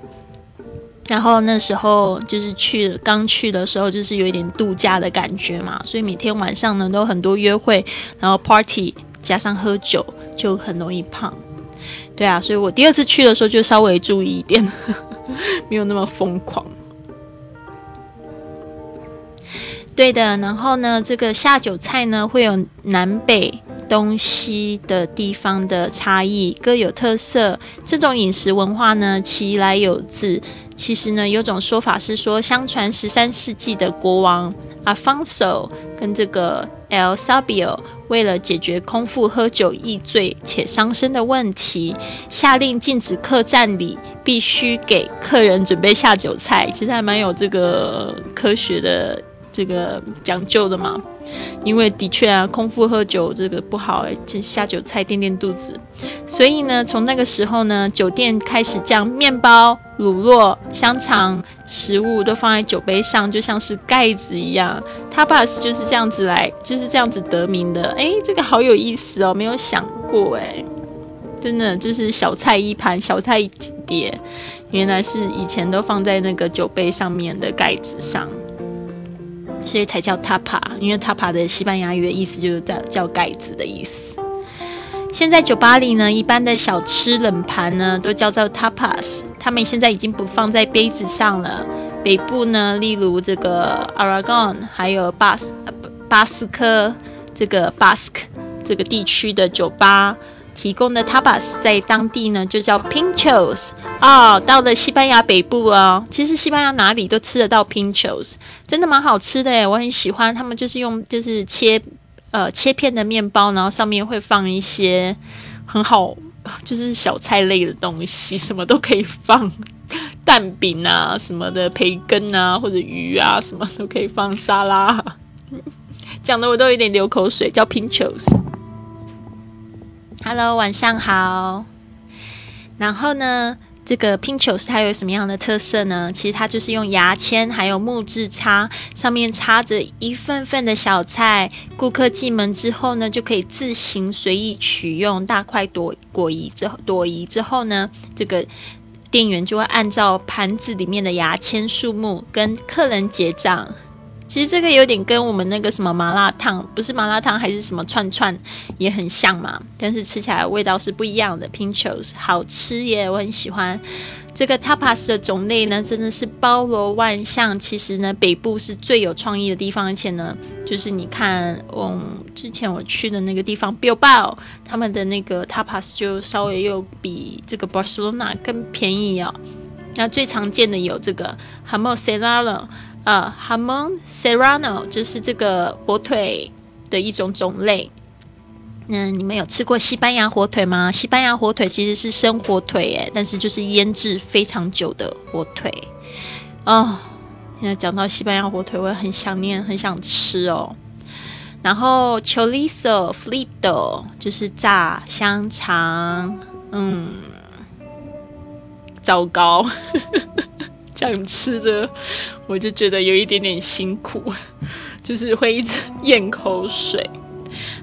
[1.07, 7.83] 然后那时候就是去刚去的时候，就是有一点度假的感觉嘛，所以每天晚上呢都很多约会，
[8.19, 10.05] 然后 party 加上喝酒，
[10.37, 11.33] 就很容易胖。
[12.15, 14.63] 对啊，所以我第二次去的时候就稍微注意一点，
[15.69, 16.65] 没有那么疯狂。
[19.95, 23.54] 对的，然后呢，这个下酒菜呢会有南北
[23.88, 27.58] 东西的地方的差异，各有特色。
[27.86, 30.41] 这种饮食文化呢，其来有自。
[30.75, 41.95] 其实呢，有种说法是说，相传十三世纪的国王阿方索跟这个 El Sabio 为了解决空腹喝酒易醉且伤身的问题，
[42.29, 46.69] 下令禁止客栈里必须给客人准备下酒菜。
[46.73, 49.21] 其实还蛮有这个科学的。
[49.55, 51.01] 这个讲究的嘛，
[51.63, 55.79] 因为的确啊，空腹喝酒这个不好这，下酒菜垫垫肚子。
[56.27, 64.83] 所以呢，从那个时候呢，酒店开始将面包、乳酪、香肠、食物都放在酒杯上，就像是盖子一样。
[65.15, 67.95] Tapas 就是这样子来，就是这样子得名的。
[67.97, 70.61] 哎，这个好有意思哦，没有想过哎，
[71.39, 73.49] 真的就是小菜一盘，小菜一
[73.85, 74.19] 碟，
[74.71, 78.27] 原来是以前都放在那个酒杯上面的盖子上。
[79.65, 84.15] 所以才叫 tapa，因为 tapa 的西班牙语的意思就是叫叫盖子的意思。
[85.12, 91.65] 现在酒吧里呢，一般的小吃冷盘呢，都叫做 tapas，他们现在已经不放在杯子上了。
[92.04, 95.54] 北部呢，例如这个 Aragon，还有巴斯
[96.08, 96.93] 巴斯科
[97.34, 98.23] 这个 Basque
[98.63, 100.15] 这个地区的酒吧。
[100.55, 108.33] 提供的 tapas 在当地呢就叫 pinchos 啊，到了西班牙北部哦，其实西班牙哪里都吃得到 pinchos，
[108.65, 110.33] 真的蛮好吃的诶，我很喜欢。
[110.33, 111.81] 他们就是用就是切
[112.31, 115.15] 呃切片的面包，然后上面会放一些
[115.65, 116.15] 很好
[116.63, 119.51] 就是小菜类的东西，什么都可以放，
[120.23, 125.03] 蛋饼啊什么的，培根啊或者鱼啊什么都可以放沙拉，
[126.23, 128.25] 讲的我都有点流口水，叫 pinchos。
[130.27, 131.65] Hello，晚上好。
[132.79, 136.11] 然后呢，这个 Pinchos 它有什么样的特色呢？
[136.11, 141.51] 其实它就是用牙签还有木质叉，上面插着一份份的小菜。
[141.77, 145.23] 顾客进门之后呢，就可以自行随意取用。
[145.27, 148.43] 大快朵果移之后，朵颐之后呢，这个
[149.11, 153.75] 店员就会按照盘子里面的牙签数目跟客人结账。
[154.27, 158.38] 其实这个有点跟我们那个什么麻辣烫，不是麻辣烫还是什么串串，
[158.77, 159.61] 也很像嘛。
[159.77, 161.47] 但是吃起来味道是不一样的。
[161.49, 163.79] Pinchos 好吃耶，我很喜欢。
[164.33, 167.57] 这个 tapas 的种类呢，真的是包罗万象。
[167.57, 170.35] 其实呢，北部是最有创意的地方，而且呢，
[170.65, 174.35] 就是你看，嗯，之前我去的那个地方 Billbao，
[174.65, 179.33] 他们的那个 tapas 就稍微又比这个 Barcelona 更便宜哦。
[179.95, 182.67] 那最常见的有这个 h a m o s e l a l
[183.05, 186.51] 呃，Hamon Serrano 就是这个火腿
[186.89, 187.89] 的一种种类。
[188.87, 190.91] 嗯，你们有吃过西班牙火腿吗？
[190.91, 195.71] 西班牙火腿其实是生火腿，诶，但是就是腌制非常久的火腿。
[196.65, 196.97] 哦，
[197.59, 200.75] 现在讲到西班牙火腿，我很想念，很想吃哦。
[201.63, 206.39] 然后 Chorizo Frito 就是炸香肠。
[206.71, 207.13] 嗯，
[209.01, 209.65] 糟糕，
[210.95, 211.88] 这样吃着
[212.47, 214.23] 我就觉得有一点点辛苦，
[215.03, 217.08] 就是会一直咽口水。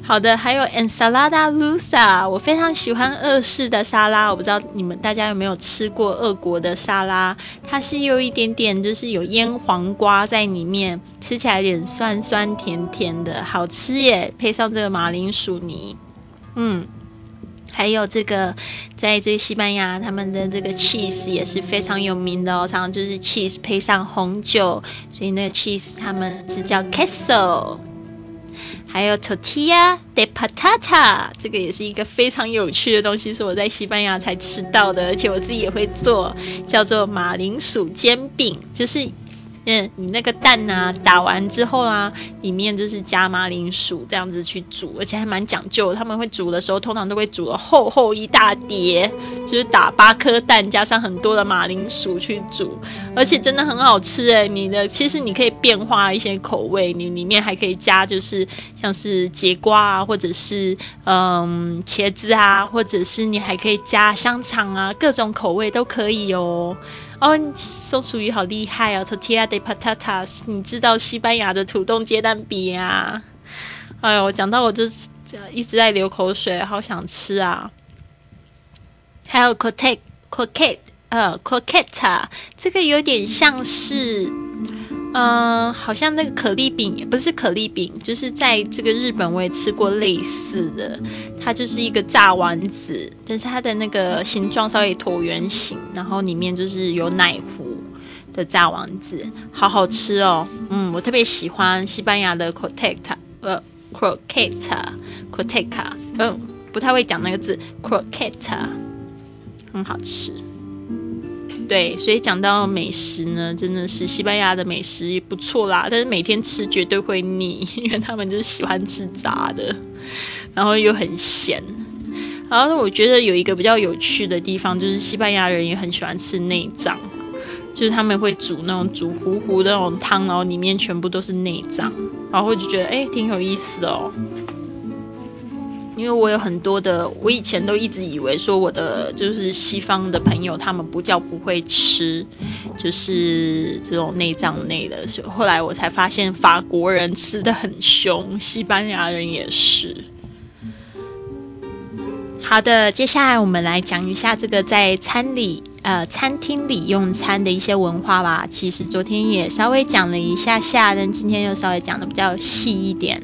[0.03, 4.29] 好的，还有 ensalada rusa，我非常喜欢俄式的沙拉。
[4.31, 7.35] 我不知道你们大家有没有吃过俄国的沙拉？
[7.66, 14.35] 它是有一点点，就是有腌黄瓜在里面，吃起来有点酸酸甜甜的，好吃耶！
[14.37, 15.96] 配上这个马铃薯泥，
[16.57, 16.87] 嗯，
[17.74, 18.54] 还有这个，
[18.96, 24.80] 在这个西班牙，他们的这个 cheese 也是非常有名的哦，常常就是 cheese 配上红酒，
[25.11, 27.78] 所以那个 cheese 他们是叫 queso。
[28.87, 36.37] 还有 tortilla de patata，这个也是一个非常有趣的东西，是我在西班牙才吃到的，而且我自己也会做，
[36.68, 39.08] 叫做马铃薯煎饼，就是。
[39.64, 45.94] 嗯，你那个蛋啊，打完之后啊，里面就是加马铃薯这样子去煮，而且还蛮讲究。
[45.94, 49.09] 他们会煮的时候，通常都会煮了厚厚一大碟，
[49.46, 52.77] 就是打八颗蛋加上很多的马铃薯去煮，
[53.14, 66.77] 而且真的很好吃诶，你的其实你可以变化一些口味，你里面还可以加就是像是节瓜啊，或者是嗯茄子啊，或者是你还可以加香肠啊，各种口味都可以哦。
[67.22, 73.22] 哦，松鼠鱼好厉害哦！Tortilla de patatas，你知道西班牙的土豆煎蛋饼啊？
[74.00, 74.82] 哎呦，我讲到我就
[75.52, 77.70] 一直在流口水，好想吃啊！
[79.28, 80.80] 还有 c o t e c o q u e t
[81.11, 84.28] 呃 c o q u e t a 这个有点像是。
[85.14, 90.98] 嗯，好像那个可丽饼也不是可丽饼，就是在这个日本我也吃过类似的，
[91.38, 97.77] 它就是一个炸丸子，但是它的那个形状稍微椭圆形，然后里面就是有奶糊
[98.33, 99.22] 的炸丸子，
[99.53, 100.48] 好好吃哦。
[100.70, 106.40] 嗯，我特别喜欢西班牙的 croqueta，呃，croqueta，croqueta，嗯，
[106.72, 108.66] 不太会讲那个字，croqueta，
[109.72, 110.33] 很好吃。
[111.72, 115.88] 对，所以讲到美食呢，真的是西班牙的美食也不错啦。
[115.90, 119.74] 但是每天吃绝对会腻，因为他们就是喜欢吃炸的，
[120.52, 121.62] 然后又很咸。
[122.50, 126.98] 然后我觉得有一个比较有趣的地方，就是西班牙人也很喜欢吃内脏，
[127.72, 131.90] 就是他们会煮那种煮糊糊的那种汤，然后里面全部都是内脏，
[132.30, 134.12] 然后我就觉得哎，挺有意思哦。
[135.94, 142.24] 因为我有很多的，我以前都一直以为说我的就是西方的朋友，他们不叫不会吃，
[142.78, 145.07] 就是这种内脏类的。
[145.07, 150.05] 所以后来我才发现，法国人吃的很凶，西班牙人也是。
[152.42, 155.62] 好的，接下来我们来讲一下这个在餐里。
[155.83, 163.20] 呃，餐厅里用餐的一些文化吧，其实昨天也稍微讲了一下下，但今天又稍微讲的比较细一点。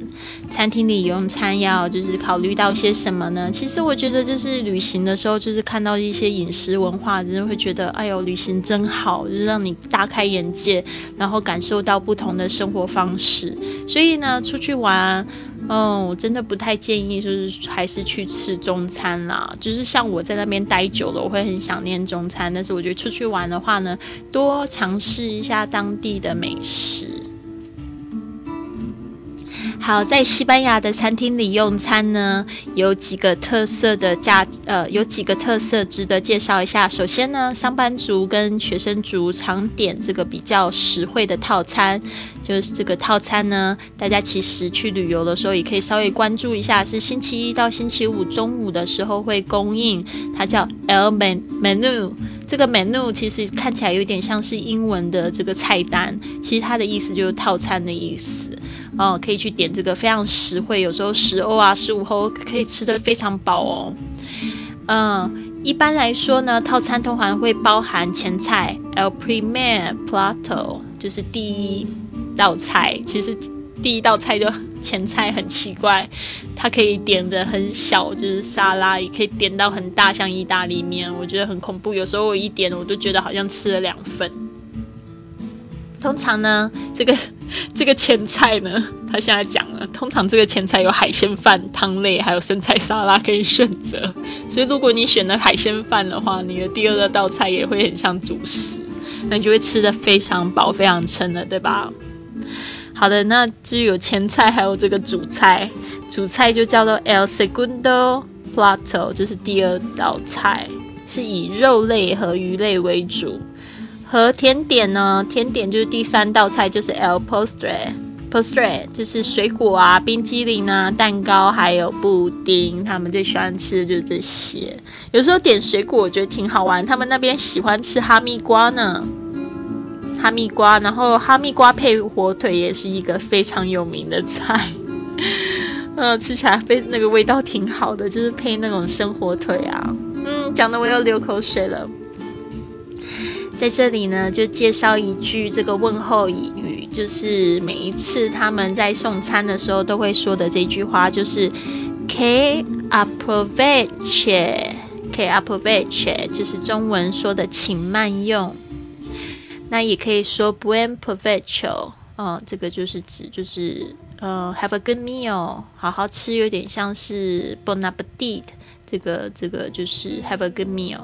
[0.51, 3.51] 餐厅里用餐要就是考虑到些什么呢？
[3.53, 10.85] 其实我觉得就是旅行的时候，就是看到一些饮食文化，真的会觉得，哎呦，旅行真好，就是让你大开眼界，
[11.17, 13.57] 然后感受到不同的生活方式。
[13.87, 15.27] 所以呢，出去玩。
[15.71, 19.53] 嗯，我真的不太建议，就是还是去吃中餐啦。
[19.61, 22.51] 就是像我在那边待久了，我会很想念中餐。
[22.55, 23.99] 但是我觉得出去玩的话呢，
[24.33, 27.07] 多尝试一下当地的美食。
[29.81, 36.87] 好，在西班牙的餐厅里用餐呢，有几个特色的价，呃，有几个特色值得介绍一下。
[36.87, 41.99] 首先呢，上班族跟学生族常点这个比较实惠的套餐，
[42.43, 50.05] 就是这个套餐呢，大家其实去旅游的时候也可以稍微关注一下，是星期一到星期五中午的时候会供应，
[50.37, 52.13] 它叫 El Menu。
[52.47, 58.58] 这个 menu 其实看起来有点像是英文的这个菜单，其实它的意思就是套餐的意思。
[58.99, 63.95] 哦，可以去点这个非常实惠，有时候十欧啊、十五欧可以吃的非常饱哦。
[64.87, 71.87] 嗯，一般来说呢，套餐通常会包含前菜 el primer plato，就是第一
[72.37, 73.01] 道菜。
[73.07, 73.37] 其实
[73.81, 74.51] 第一道菜就
[74.83, 76.09] 前菜很奇怪，
[76.57, 81.95] 它可以点的很小，就是沙拉，也可以点到很大，像意大利面，我觉得很恐怖。
[81.95, 84.29] 有时候我一点，我都觉得好像吃了两份。
[86.01, 87.17] 通常呢，这个
[87.75, 94.13] 这个前菜呢，他现在讲了，通常这个前菜有海鲜饭、汤类，还有生菜沙拉可以选择。
[94.49, 98.81] 所以如果你选了海鲜饭的话，你的第二道菜也会很像主食。
[99.29, 101.93] 那你就会吃的非常饱、非常撑的，对吧？
[102.95, 105.69] 好的，那至于有前菜，还有这个主菜，
[106.11, 110.69] 主菜就叫做 El Segundo Plato，就是第二道菜，
[111.07, 113.41] 是以肉类和鱼类为主。
[114.11, 117.93] 和甜点呢，甜点就是第三道菜，就是 l postre。
[118.31, 122.83] postre 就是水果啊、冰激凌啊、蛋糕，还有布丁。
[122.85, 124.77] 他们最喜欢吃的就是这些。
[125.13, 126.85] 有时候点水果，我觉得挺好玩。
[126.85, 129.03] 他们那边喜欢吃哈密瓜呢，
[130.21, 134.69] 哈密瓜，然后哈密瓜配火腿也是一个非常有名的菜。
[135.97, 139.95] 嗯， 吃起来非那个味道挺好的，就是配那种生火腿啊。
[140.25, 141.89] 嗯，讲的我要流口水了。
[143.59, 151.51] 在这里呢，就介绍一句这个问候语，就是每一次他们在送餐的时候都会说的这句话，就是
[152.07, 158.55] “K aproveche”，“K aproveche” 就是中文说的“请慢用”。
[159.71, 168.45] 那也可以说 “Buen provecho”，哦，这个就是指就是呃，“Have a good meal”，好好吃，有点像是 “Bon appetit”。
[168.91, 171.01] 这个这个就是 have a good meal。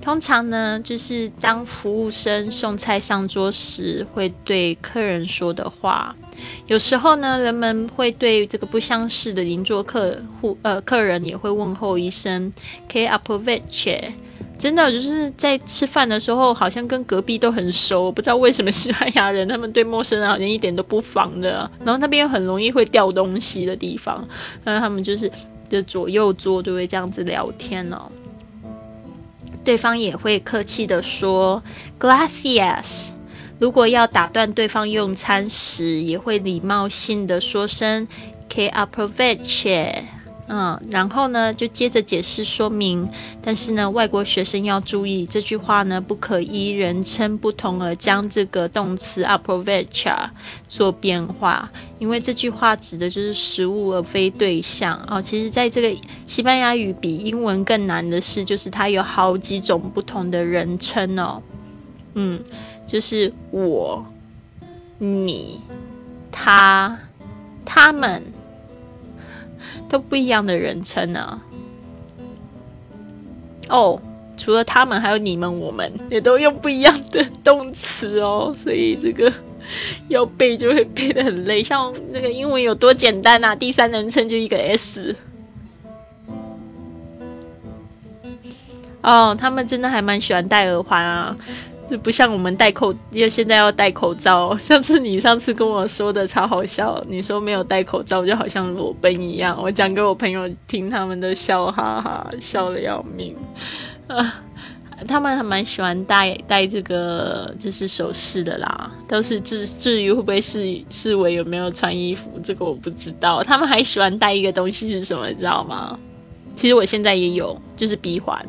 [0.00, 6.16] 通常呢，就是当服务生送菜上桌时，会对客人说的话。
[6.66, 12.52] 有时候呢，人们会对这个不相识的邻座客户呃客人也会问候一声
[12.88, 14.12] k a p o v e c h
[14.58, 18.10] 真的就是在吃饭的时候，好像跟隔壁都很熟。
[18.10, 21.70] 不知道为什么西班牙人他们对陌生人好像一点都不防的。
[21.84, 24.26] 然后那边很容易会掉东西的地方，
[24.64, 25.30] 那他们就是。
[25.70, 28.10] 的左右桌都会这样子聊天哦，
[29.70, 31.62] 对方也会客气的说
[32.00, 33.10] “Gracias”。
[33.60, 38.08] 如果要打断对方用餐时，也会礼貌性的说声
[38.52, 40.02] “Que aproveche”。
[40.52, 43.08] 嗯，然后呢，就接着解释说明。
[43.40, 50.28] 但是呢，外国学生要注意这句话呢，不可依人称不同而将这个动词 aprovecha
[50.66, 51.70] 做变化，
[52.00, 55.22] 因为这句话指的就是食物而非对象哦。
[55.22, 55.96] 其实，在这个
[56.26, 61.40] 西班牙语比英文更难的是，就是它有好几种不同的人称哦。
[62.14, 62.42] 嗯，
[62.88, 64.04] 就是我、
[64.98, 65.60] 你、
[66.32, 66.98] 他、
[67.64, 68.20] 他们。
[69.90, 71.42] 都不一样的人称呢。
[73.68, 74.00] 哦，
[74.36, 78.54] 除了他们，还有你们、我们，也都用不一样的动词哦。
[78.56, 79.30] 所以这个
[80.08, 81.62] 要背就会背的很累。
[81.62, 83.54] 像那个英文有多简单啊？
[83.54, 85.14] 第三人称就一个 s。
[89.02, 91.36] 哦，他们真的还蛮喜欢戴耳环啊。
[91.90, 94.56] 就不像我们戴口，因为现在要戴口罩。
[94.62, 99.58] 上次你上次跟我说的超好笑，你说没有戴口罩就好像裸奔一样。
[99.60, 103.34] 我讲给我朋友听，他们都笑哈哈，笑的要命。
[104.06, 104.40] 啊，
[105.08, 108.92] 他们还蛮喜欢戴戴这个就是首饰的啦。
[109.08, 113.42] 都是至至于会不会视视为有没有穿衣服，这个我不知道。
[113.42, 115.98] 他们还喜欢戴一个东西是什么，你知道吗？
[116.54, 118.40] 其实我现在也有，就是鼻环。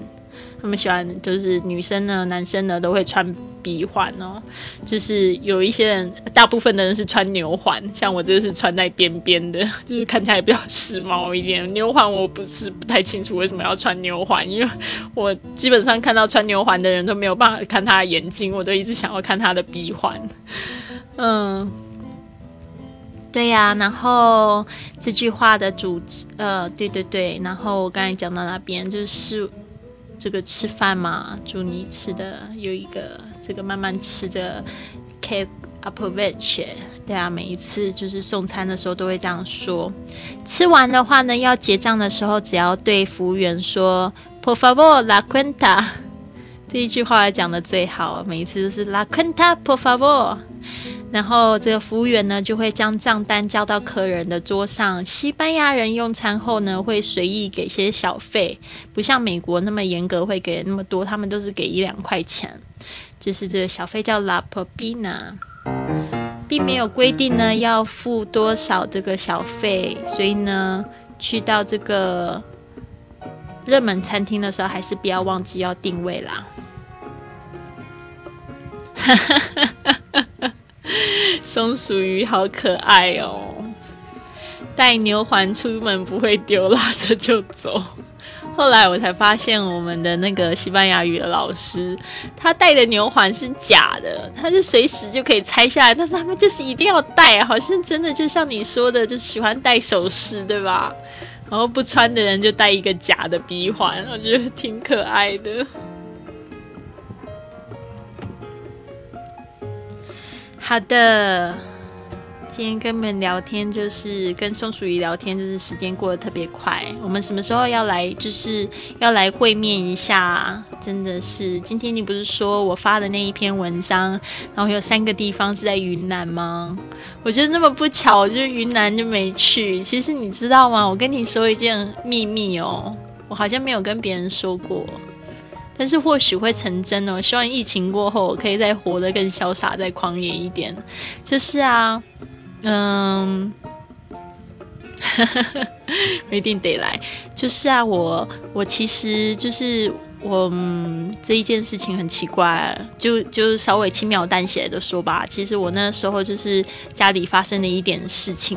[0.62, 4.40] 他们喜欢就是女生呢，男生呢都会穿鼻环哦。
[4.86, 11.68] 就是有一些人，大部分的人是穿牛环，像我这个是穿在边边的， 就是看起来比较时髦一点。
[11.74, 14.70] 牛环我不是不太清楚为什么要穿牛环，因为
[15.16, 20.22] 我基本上看到穿牛环的人都没有办法看他的眼睛，我都一直想要看他的鼻环。
[21.18, 21.72] 嗯，
[23.32, 23.74] 对呀。
[23.74, 24.64] 然后
[25.00, 26.00] 这句话的主
[26.38, 27.42] 呃，对对对。
[27.44, 29.50] 然后我刚才讲到那边就是。
[30.22, 34.64] 这个吃饭嘛，祝你吃的有一个这个慢慢吃的
[35.20, 35.48] cake
[35.82, 36.68] aproveche，
[37.08, 39.92] 对啊，每一次就是送餐的时候都会这样说。
[40.46, 44.14] 吃完的话呢，要结账的时候，只要对服务员说
[44.44, 45.84] por favor la cuenta，
[46.72, 50.38] 这一句话讲的最好，每一次都是 la cuenta por favor。
[51.12, 55.06] 然后这个服务员呢，就会将账单交到客人的桌上。
[55.06, 58.58] 西班牙人用餐后呢，会随意给些小费，
[58.94, 62.58] 不像美国那么严格，会给那么多，他们都是给一两块钱。
[63.20, 65.34] 就是这个小费叫 la propina，
[66.48, 70.86] 并没有规定呢要付多少这个小费，所以呢，
[71.20, 72.42] 去到这个
[73.66, 76.48] 热门餐厅的时候，还是不要忘记要定位啦。
[79.02, 79.42] 哈哈
[80.42, 80.52] 哈。
[81.44, 83.56] 松鼠鱼好可爱哦！
[84.76, 87.82] 带牛环出门不会丢，拉着就走。
[88.56, 91.98] 后来我才发现，我们的那个西班牙语的老师，
[92.36, 100.94] 他戴的牛环是假的，他是随时就可以拆下来，但是他们就是一定要戴，好像真的就像你说的，就喜欢戴首饰，对吧？
[101.50, 105.66] 然后不穿的人就戴一个假的鼻环，我觉得挺可爱的。
[110.72, 111.54] 好的，
[112.50, 116.82] 今天跟你们聊天就是跟松鼠鱼聊天，就是时间过得特别快。
[117.04, 118.08] 我们什么时候要来？
[118.14, 118.66] 就是
[118.98, 121.60] 要来会面一下，真的是。
[121.60, 124.12] 今天你不是说我发的那一篇文章，
[124.56, 126.78] 然后有三个地方是在云南吗？
[127.22, 129.84] 我觉得那么不巧，就是云南就没去。
[129.84, 130.88] 其实你知道吗？
[130.88, 132.96] 我跟你说一件秘密哦，
[133.28, 134.86] 我好像没有跟别人说过。
[135.82, 137.20] 但是或许会成真哦！
[137.20, 140.76] 希望疫情过后我可以再活得更潇洒、再狂野一点。
[141.26, 142.00] 就是啊，
[142.62, 143.52] 嗯，
[146.30, 147.02] 不一定得来。
[147.36, 150.54] 就是啊，我我其实就是我
[151.24, 155.26] 这一件事情很奇怪，就就稍微轻描淡写的说吧。
[155.28, 156.64] 其实我那时候就是
[156.94, 158.56] 家里发生了一点事情。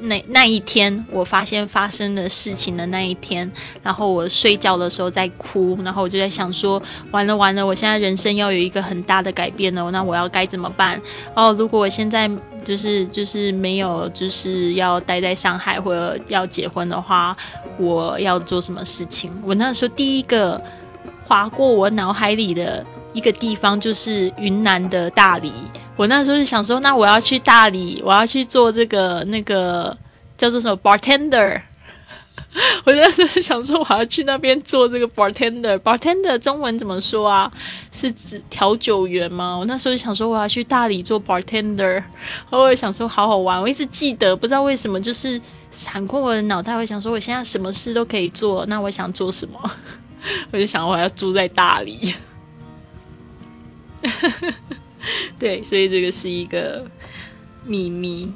[0.00, 3.50] 那那一天，我发现发生的事情的那一天，
[3.82, 11.00] 然后我睡觉的时候在哭，然后我就在想说，完了完了，我现在人生要有一个很大的改变了，那我要该怎么办？
[11.34, 12.30] 哦，如果我现在
[12.64, 17.36] 就是就是没有就是要待在上海或者要结婚的话，
[17.78, 19.30] 我要做什么事情？
[19.44, 20.62] 我那时候第一个
[21.24, 25.52] 划过我脑海里的一个地方就是云南的大理。
[26.00, 29.94] 我那时候就想说，那我要去大理，我要去做这个那个
[30.38, 31.60] 叫做什么 bartender。
[32.86, 35.78] 我那时候是想说，我要去那边做这个 bartender。
[35.80, 37.52] bartender 中文怎么说啊？
[37.92, 39.54] 是指调酒员吗？
[39.58, 41.76] 我那时候就想说，我要去大理做 bartender。
[41.76, 42.04] 然
[42.48, 43.60] 后我想说，好好玩。
[43.60, 45.38] 我一直记得，不知道为什么，就是
[45.70, 48.64] 闪过我的脑袋，我想说，我现在什么事都可以做。
[48.64, 49.70] 那我想做什么？
[50.50, 52.14] 我就想，我要住在大理。
[55.38, 56.84] 对，所以这个是一个
[57.64, 58.32] 秘密，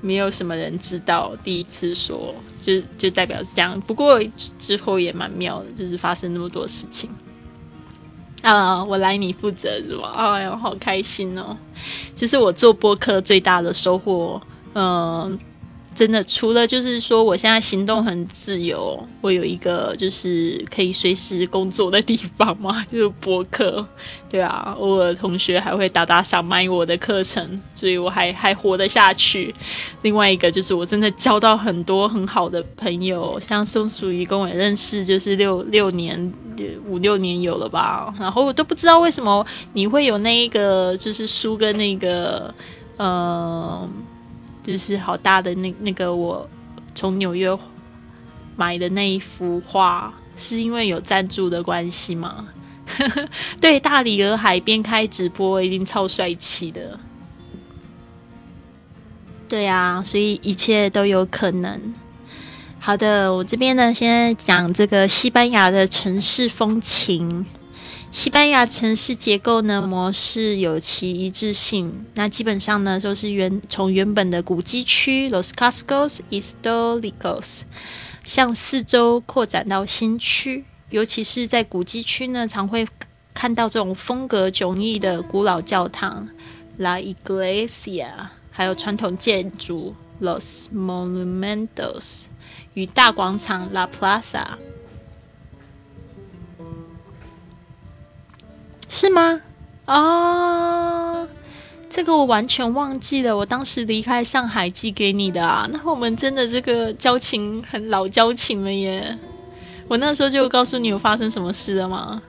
[0.00, 1.36] 没有什么人知道。
[1.44, 3.80] 第一次说，就就代表是这样。
[3.82, 4.20] 不过
[4.58, 7.10] 之后也蛮妙的，就是发生那么多事情。
[8.42, 10.12] 啊，我来你负责是吧？
[10.16, 11.56] 哎呀，好开心哦！
[12.14, 14.40] 其实我做播客最大的收获，
[14.74, 15.38] 嗯。
[15.92, 23.84] 真的，除了就是说，我现在行动很自由，我有一个就是可以随时工作的地方嘛，就是博客，
[24.30, 29.54] 对啊，偶尔同学还会打打赏买我的课程，所以我还还活得下去。
[30.02, 36.32] 另外一个就是我真的交到很多很好的朋友，像松鼠鱼跟我认识就是六六年
[36.86, 42.54] 五六年有了吧，然后我都不知道为什么你会有那一个就是书跟那个
[42.96, 43.90] 嗯。
[44.62, 46.48] 就是好大的那那个我
[46.94, 47.56] 从纽约
[48.56, 52.48] 买的那一幅画，是因为有赞助的关系吗？
[53.60, 56.98] 对，大理洱海边开直播一定超帅气的。
[59.48, 61.80] 对啊，所以一切都有可能。
[62.78, 67.46] 好的，我这边呢，现在讲这个西班牙的城市风情。
[68.12, 77.60] 西班牙城市结构呢模式有其一致性，那基本上呢都是原从原本的古迹区 Los Cascos Históricos
[78.24, 82.86] 向四周扩展到新区，尤其是在古迹区呢，常会
[83.32, 86.28] 看到这种风格迥异的古老教堂
[86.78, 88.10] La Iglesia，
[88.50, 92.24] 还有传统建筑 Los Monumentos
[92.74, 94.58] 与大广场 La Plaza。
[98.92, 99.40] 是吗？
[99.84, 101.24] 啊，
[101.88, 103.36] 这个我完全忘记了。
[103.36, 109.16] 我当时离开上海寄给你的啊，那我们真的这个交情很老交情了耶。
[109.86, 112.20] 我那时候就告诉你有发生什么事了吗？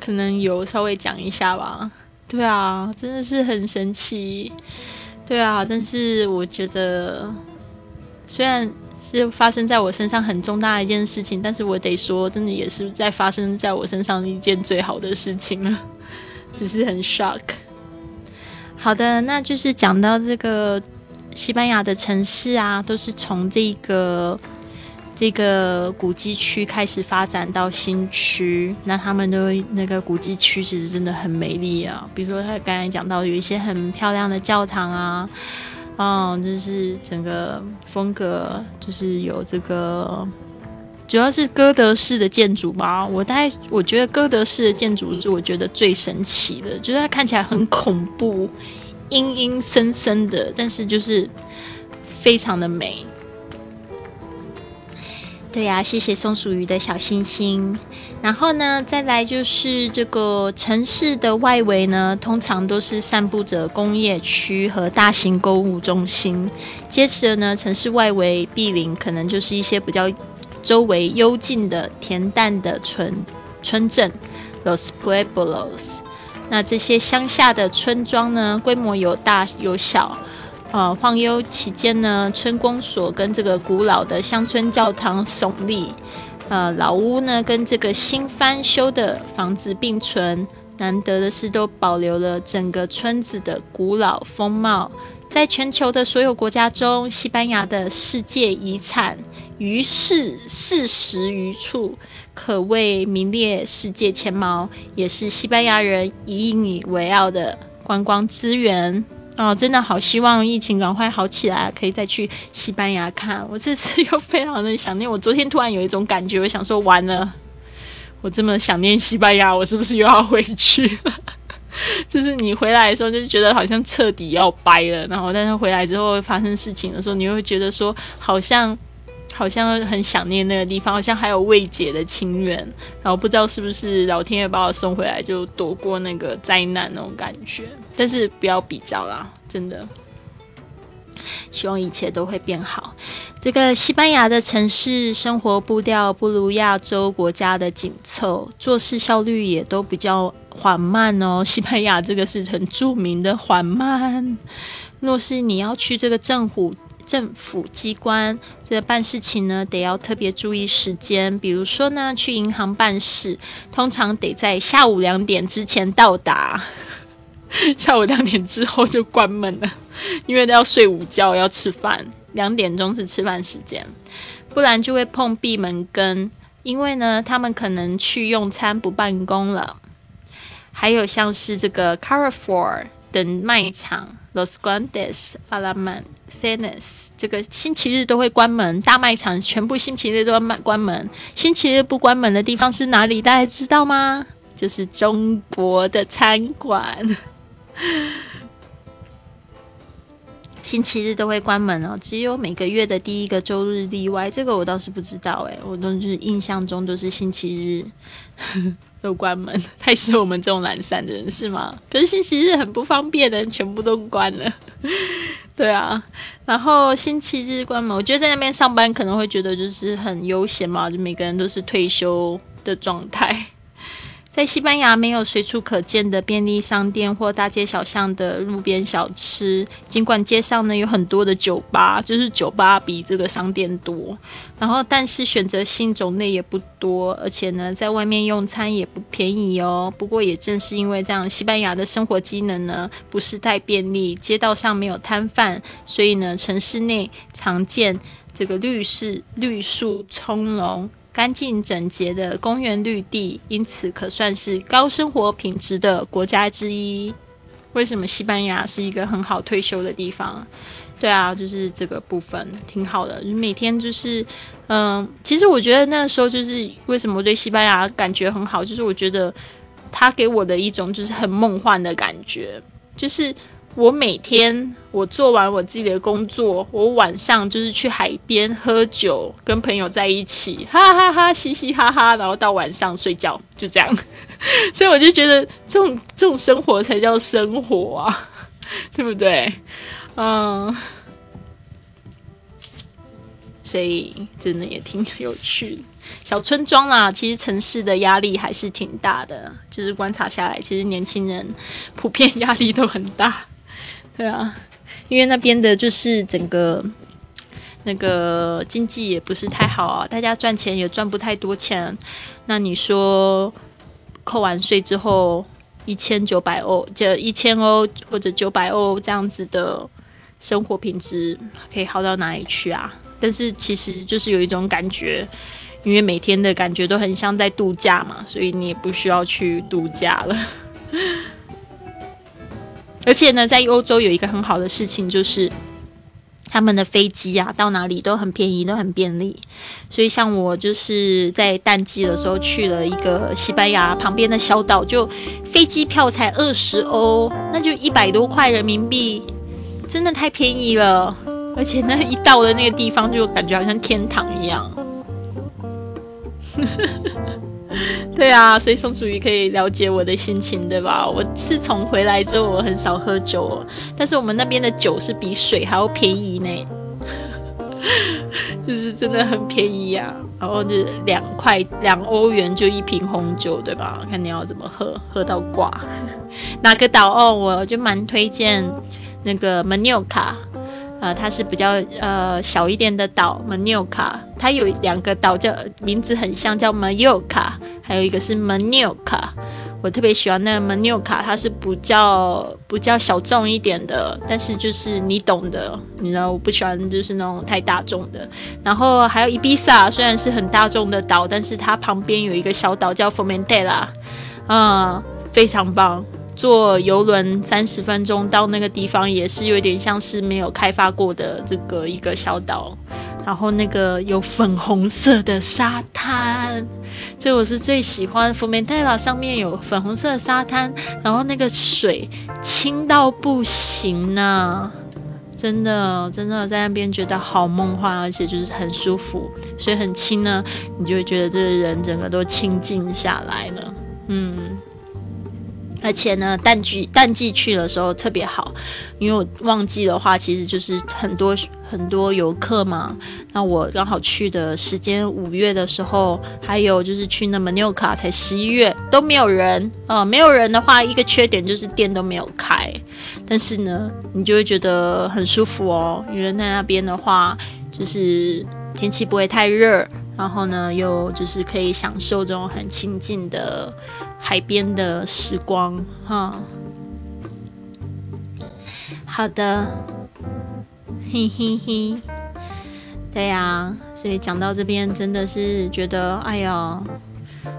[0.00, 1.88] 可能有稍微讲一下吧。
[2.26, 4.50] 对啊，真的是很神奇。
[5.24, 7.32] 对啊，但是我觉得
[8.26, 8.68] 虽然。
[9.18, 15.78] 是发生在我身上很重大的一件事情，但是我得说，真的也是在发生在我身上一件最好的事情了，
[16.52, 17.40] 只是很 shock。
[18.76, 20.82] 好的，那就是讲到这个
[21.34, 24.38] 西班牙的城市啊，都是从这个
[25.14, 35.28] 这个古迹区开始发展到新区，那他们都那个古迹区其实真的很美丽啊，比如说他刚才讲到有一些很漂亮的教堂啊。
[35.98, 40.26] 嗯，就是整个风格，就是有这个，
[41.06, 43.06] 主要是哥德式的建筑吧。
[43.06, 48.48] 我大概我觉得哥德式的建筑是我觉得最神奇的，就是它看起来很恐怖、
[49.10, 51.28] 阴阴森森的，但是就是
[52.20, 53.04] 非常的美。
[55.52, 57.78] 对呀，谢谢松鼠鱼的小星星。
[58.22, 66.50] 然后呢，再来就是这个城市的外围呢，通常都是散布着工业区和大型购物中心。
[66.88, 70.10] 接着呢，城市外围毗邻可能就是一些比较
[70.62, 73.14] 周围幽静的恬淡的村
[73.62, 74.10] 村镇
[74.64, 75.98] ，Los Pueblos。
[76.48, 80.16] 那这些乡下的村庄呢，规模有大有小。
[80.72, 85.88] 呃，晃悠期间呢，村公所跟这个古老的乡村教堂耸立，
[86.48, 90.46] 呃，老屋呢跟这个新翻修的房子并存。
[90.78, 94.90] 难得的是，都保留了整个村子的古老风貌。
[95.28, 99.16] 在全球的所有国家中，西班牙的世界遗产
[99.58, 101.96] 于世四十余处，
[102.32, 109.04] 可谓名列世界前茅，也是西班牙人引以为傲的观光资源。
[109.36, 113.44] 哦，真的好希望疫情赶快好起来，可以再去西班牙看。
[113.50, 115.10] 我这次又非常的想念。
[115.10, 117.32] 我昨天突然有一种感觉，我想说完了，
[118.20, 121.12] 我这么想念西班牙，我是不是又要回去了？
[122.08, 128.76] 就是你回来的时候就觉得好像彻底要掰了，然后但是回来之后发生事情的时候，你会觉得说好像。
[129.34, 132.54] 好像很想念那个地方，好像还有未解的情缘，
[133.02, 137.64] 然后不知道是不是老天爷把我送回来，就躲过那个灾难那种感觉。
[137.96, 139.86] 但是不要比较啦，真的，
[141.50, 142.94] 希望一切都会变好。
[143.40, 151.42] 这个西班牙的城市生活步调不如亚洲国家的紧凑，做事效率也都比较缓慢哦。
[151.46, 154.38] 西班牙这个是很著名的缓慢。
[155.00, 156.74] 若是你要去这个政府。
[157.04, 161.36] 政府机关这办事情呢，得要特别注意时间。
[161.40, 163.38] 比如说呢，去银行办事，
[163.70, 166.62] 通常得在下午两点之前到达，
[167.76, 169.72] 下午两点之后就关门了，
[170.26, 172.06] 因为都要睡午觉，要吃饭。
[172.32, 173.86] 两点钟是吃饭时间，
[174.54, 176.30] 不然就会碰闭门羹。
[176.62, 179.76] 因为呢，他们可能去用餐不办公了。
[180.72, 184.16] 还有像是这个 Carrefour 等卖场。
[184.34, 191.10] Los Grandes Almacenes，这个星期日都会关门，大卖场全部星期日都要关关门。
[191.34, 193.20] 星期日不关门的地方是哪里？
[193.20, 194.24] 大家知道吗？
[194.56, 196.96] 就是中国的餐馆。
[200.62, 204.30] 星期日都会关门哦，只有每个月的第一个周日例外。
[204.30, 207.84] 这个我倒是不知道哎，我都是印象中都是星期日。
[209.02, 211.76] 都关门，太适合我们这种懒散的人是吗？
[211.90, 214.54] 可是星期日很不方便的，全部都关了。
[215.56, 216.00] 对啊，
[216.46, 223.44] 然后星期日关门，我觉得在那边上班可能会觉得就是很悠闲嘛，就每个人都是退休的状态。
[224.32, 234.16] 在西班牙没有随处可见的便利商店或大街小巷的路边小吃，尽管街上呢有很多的酒吧，就是酒吧比这个商店多，
[234.58, 239.92] 然后但是选择性种类也不多，而且呢在外面用餐也不便宜哦。
[239.98, 248.00] 不过也正是因为这样，西班牙的生活机能呢不是太便利，街道上没有摊贩，所以呢城市内常见
[248.32, 250.88] 这个绿市绿树葱茏。
[251.12, 257.12] 干净整洁的公园绿地，因此可算是高生活品质的国家之一。
[257.74, 260.46] 为什么西班牙是一个很好退休的地方？
[260.98, 263.20] 对啊，就是这个部分挺好的。
[263.22, 264.24] 你每天就是，
[264.68, 269.32] 嗯，其实我觉得那时候就是为什么我对西班牙感觉很好，就是我觉得
[269.90, 272.60] 它给我的一种就是很梦幻的感觉，
[272.96, 273.34] 就是。
[273.74, 283.96] 我每天我做完我自己的工作，我晚上就是去海边喝酒，跟朋友在一起，哈哈哈，嘻嘻哈哈，然后到晚上睡觉，就这样。
[284.74, 288.28] 所以我就觉得这种这种生活才叫生活啊，
[288.94, 289.50] 对不对？
[290.16, 290.76] 嗯，
[293.62, 295.82] 所以真的也挺有趣。
[296.22, 301.54] 小村庄啦，其实城市的压力还是挺大的，就是观察下来，其实年轻人
[301.94, 303.46] 普遍压力都很大。
[304.16, 304.54] 对啊，
[305.08, 306.84] 因为那边的就是整个
[307.84, 311.96] 那个经济也不是太好啊，大家赚钱也赚不太多钱。
[312.46, 313.52] 那你说
[314.24, 315.44] 扣完税之后
[315.84, 319.88] 一千九百欧，就一千欧或者九百欧这样子的
[320.38, 321.38] 生活品质
[321.72, 322.92] 可以好到哪里去啊？
[323.18, 325.26] 但是其实就是有一种感觉，
[325.84, 330.36] 因为每天的感觉都很像在度假嘛，所以你也不需要去度假了。
[333.04, 335.50] 而且呢，在欧洲有一个很好的事情，就是
[336.48, 339.38] 他们的飞机啊，到哪里都很便宜，都很便利。
[339.90, 345.08] 所以像我就是在淡季的时候去了一个西班牙旁边的小岛，就
[345.44, 349.22] 飞机票才二十欧，那就一百多块人民币，
[349.88, 351.16] 真的太便宜了。
[351.54, 354.70] 而且那一到的那个地方，就感觉好像天堂一样。
[358.14, 361.08] 对啊，所以松鼠鱼可以了解我的心情，对吧？
[361.08, 363.64] 我自从回来之后，我很少喝酒，
[363.96, 366.66] 但是我们那边的酒是比水还要便宜呢。
[368.66, 370.14] 就是真的很便宜啊。
[370.38, 374.04] 然后就是两块两欧元就一瓶红酒，对吧？
[374.10, 375.70] 看你要怎么喝，喝到挂。
[376.62, 377.32] 哪个岛哦？
[377.32, 378.68] 我就蛮推荐
[379.22, 380.34] 那个 m a n i o c a
[381.02, 389.16] 呃，它是比较呃小一点的岛 m a n i o c a 它有两个岛叫名字很像，叫马纽卡还有一个是 m a n i o c
[389.16, 389.34] a
[389.82, 398.28] 我特别喜欢那个 m a n i o c a 它是比较比较小众一点的，但是就是你懂的，你知道我不喜欢就是那种太大众的。
[398.62, 403.88] 然后还有伊比萨，虽然是很大众的岛，但是它旁边有一个小岛叫 f o m e n t e l a
[404.46, 406.04] 嗯，非常棒。
[406.42, 412.76] 坐游轮三十分钟到那个地方，也是有点像是没有开发过的这个一个小岛。
[413.24, 416.66] 然后那个有粉红色的沙滩，
[417.16, 418.34] 这我是最喜欢。
[418.34, 422.10] 福美泰拉上面有粉红色的沙滩，然后那个水
[422.42, 424.68] 清到不行呢，
[425.36, 430.42] 真的真的在那边觉得好梦幻，而且就是很舒服，水很清呢，
[430.76, 433.74] 你就会觉得这个人整个都清静下来了，
[434.08, 434.58] 嗯。
[435.82, 438.54] 而且呢，淡季淡季去的时候特别好，
[438.98, 441.36] 因为我旺季的话，其实就是很多
[441.68, 442.96] 很多游客嘛。
[443.32, 452.72] 那我刚好去的时间五月的时候，还有就是去那么纽卡才十一月都没有人呃，没有人的话，一个缺点就是店都没有开。
[453.26, 457.36] 但是呢，你就会觉得很舒服哦，因为在那边的话，
[457.70, 463.72] 就是天气不会太热，然后呢，又就是可以享受这种很清静的。
[464.24, 466.34] 海边的时光，哈，
[469.04, 469.66] 好的，
[471.12, 472.00] 嘿嘿嘿，
[473.12, 476.80] 对呀，所以讲到这边，真的是觉得，哎呀，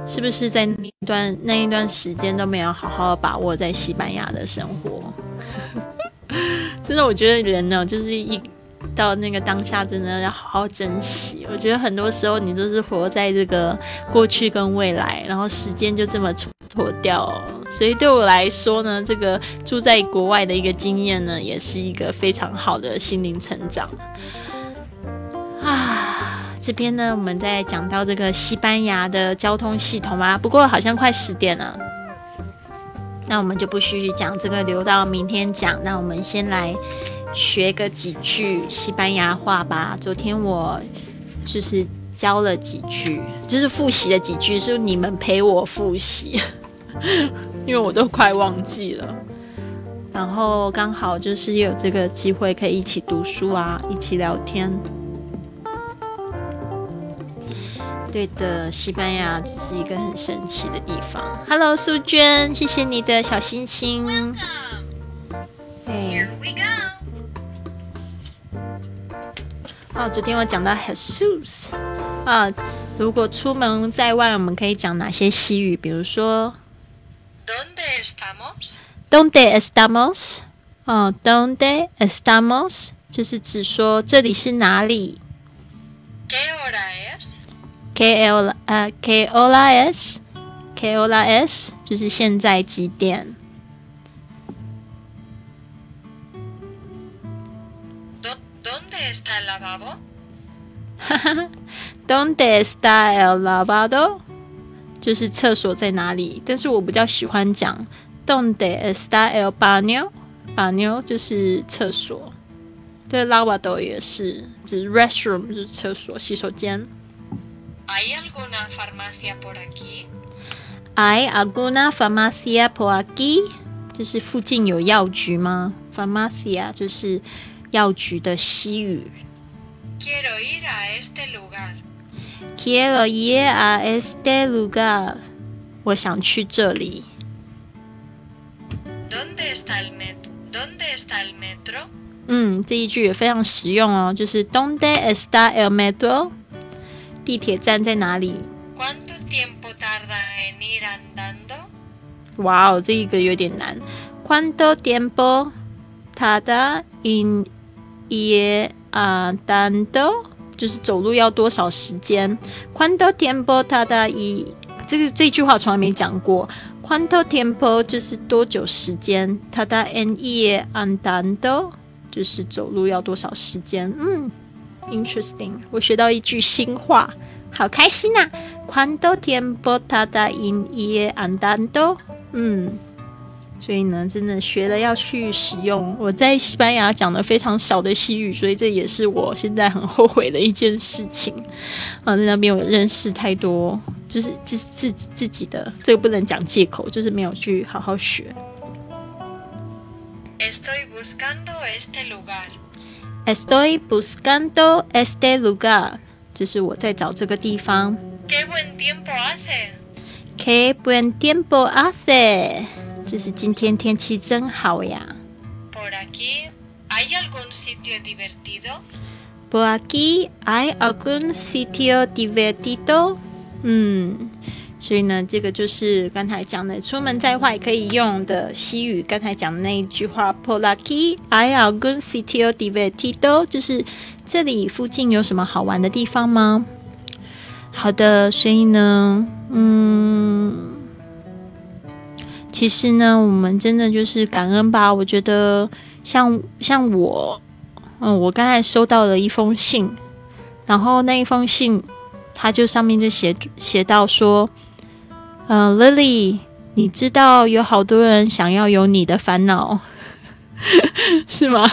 [0.07, 5.13] 是不是在那段那一段时间都没有好好把握在西班牙的生活？
[6.81, 8.41] 真的，我觉得人呢，就是一。
[8.95, 11.47] 到那个当下，真的要好好珍惜。
[11.51, 13.77] 我觉得很多时候你都是活在这个
[14.11, 17.33] 过去跟未来，然后时间就这么蹉跎掉。
[17.69, 23.89] 所以对我来说呢，这个住在国外的一个经验呢，也是一个非常好的心灵成长。
[25.63, 31.75] 啊，这边呢，我们在讲到这个西班牙的交通系统啊，不过好像快十点了，
[33.25, 35.79] 那我们就不继续讲这个，留到明天讲。
[35.83, 36.75] 那我们先来。
[37.33, 39.97] 学个几句西班牙话吧。
[39.99, 40.79] 昨天我
[41.45, 46.39] 就是教了几句，就是复习了几句，是你们陪我复习，
[47.65, 49.15] 因为我都快忘记了。
[50.13, 54.71] 然后刚好就是有这个机会可以一起读书啊，一起聊天。
[58.11, 61.23] 对的，西班牙是一个很神奇的地方。
[61.49, 64.05] Hello，苏娟，谢谢你的小心心。
[65.87, 67.02] Here we go.
[69.95, 71.67] 哦，昨天我讲到 Jesus
[72.25, 72.51] 啊，
[72.97, 75.77] 如果出门在外，我们可以讲哪些西语？
[75.77, 76.55] 比如说
[77.45, 80.39] ，¿Dónde estamos？¿Dónde estamos？
[80.85, 82.89] 哦，¿Dónde estamos？
[83.11, 85.19] 就是指说这里是哪里
[86.27, 88.55] ？¿Qué hora es？¿Qué hora？
[88.65, 91.69] 呃，¿Qué hora es？¿Qué hora es？
[91.85, 93.35] 就是现在几点
[98.63, 99.95] ？¿Dónde está el lavabo?
[102.07, 104.21] ¿Dónde está el lavabo?
[105.01, 106.41] 就是厕所在哪里？
[106.45, 107.85] 但是我比较喜欢讲
[108.25, 112.31] ¿Dónde está el baño？baño 就是厕所，
[113.09, 116.87] 对，lavado 也是指 restroom 就是厕所、洗手间。
[117.87, 120.05] ¿Hay alguna farmacia por aquí?
[120.95, 123.41] ¿Hay alguna farmacia por aquí？
[123.91, 127.19] 就是附近有药局吗？farmacia 就是。
[127.73, 129.11] 药局的西语。
[129.99, 131.73] Quiero ir a este lugar.
[132.55, 135.17] Quiero ir a este lugar.
[135.83, 137.03] 我想去这里。
[139.09, 140.29] ¿Dónde está el metro?
[140.51, 141.87] ¿Dónde está el metro?
[142.27, 146.31] 嗯，这一句也非常实用哦，就是 ¿Dónde está el metro？
[147.25, 148.39] 地铁站在哪里
[148.77, 151.65] ？¿Cuánto tiempo tarda en ir andando？
[152.37, 153.79] 哇哦，这一个有点难。
[154.23, 155.51] ¿Cuánto tiempo
[156.15, 157.45] tarda en
[158.09, 160.25] ir andando
[160.55, 162.37] 就是走路要多少时间
[162.73, 164.47] ？Cuánto tiempo tarda ir？
[164.87, 166.47] 这个这句话从来没讲过。
[166.83, 171.71] Cuánto tiempo 就是多久时间？Tarda en ir andando
[172.11, 173.91] 就是走路要多少时间？
[173.97, 174.29] 嗯
[174.89, 177.11] ，interesting，我学到一句新话，
[177.51, 178.29] 好开心呐
[178.67, 181.97] ！Cuánto tiempo tarda en ir andando？
[182.33, 182.77] 嗯。
[183.65, 185.95] 所以呢，真的学了要去使用。
[185.97, 191.33] 我在西班牙讲的非常少的西语，所以这也是我现在很后悔的一件事情。
[192.03, 198.35] 啊，在那边我认识太多，就是自自自己的这个不能讲借口，就是没有去好好学。
[200.39, 202.49] Estoy buscando este lugar.
[203.25, 205.93] Estoy buscando este lugar，
[206.33, 207.95] 就是我在找这个地方。
[208.27, 209.69] ¡Qué buen tiempo hace!
[210.37, 212.65] Qué buen tiempo hace，
[213.13, 215.05] 就是今天天气真好呀。
[215.71, 216.49] Por aquí,
[216.89, 218.79] ¿hay algún sitio divertido?
[219.51, 223.17] Por aquí hay algún sitio divertido？
[223.61, 224.31] 嗯，
[224.79, 229.03] 所以呢，这个就是刚才讲的，出门在外可以用的西语。
[229.03, 233.85] 刚才讲的那一句话，Por aquí hay algún sitio divertido，就是
[234.25, 236.65] 这里附近有什么好玩的地方吗？
[237.71, 240.72] 好的，所以呢，嗯，
[242.53, 244.93] 其实呢，我们真的就是感恩吧。
[244.93, 245.69] 我觉得
[246.05, 247.41] 像像我。
[248.05, 249.89] 嗯，我刚才收到了一封信，
[250.65, 251.81] 然后那一封信，
[252.35, 254.49] 它就上面就写写到说，
[255.47, 256.39] 嗯、l i l y
[256.73, 259.79] 你知道有好多人想要有你的烦恼，
[261.27, 261.69] 是吗？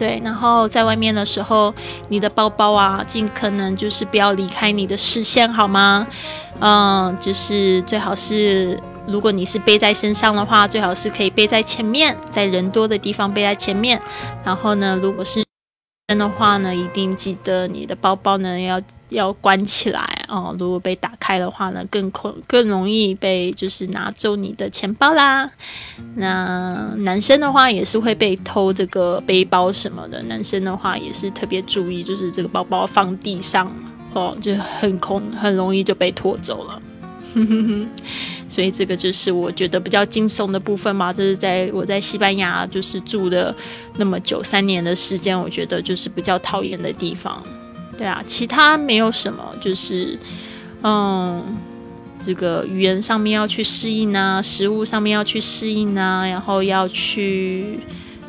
[0.00, 1.74] 对，然后在外面的时候，
[2.08, 6.06] 你的包包啊，尽可能就是不要离开你的视线，好吗？
[6.58, 14.00] 嗯，就是最好是，如果你是背在身上的话，最好是可以背在前面，在人多的地方背在前面。
[14.42, 15.44] 然后呢，如果是
[16.16, 18.80] 的话呢，一定记得你的包包呢要
[19.10, 20.54] 要关起来哦。
[20.58, 25.50] 如果被打开的话呢，更恐更容易被就是拿走你的钱包啦。
[26.14, 33.70] 那男生的话也是会被偷这个背包什么的，男生的话也是特别注意，就是这个包包放地上
[34.12, 36.82] 哦，就很空，很容易就被拖走了。
[38.50, 41.12] 所以这个就是我觉得比较惊悚的部分嘛。
[41.12, 43.54] 这是在我在西班牙就是住的
[43.96, 47.40] 那么久三年的时间，我觉得就是比较讨厌的地方。
[47.96, 50.18] 对啊，其他没有什么，就是
[50.82, 51.56] 嗯，
[52.20, 57.78] 这个语言上面要去适应啊，食物上面要去适应啊，然后要去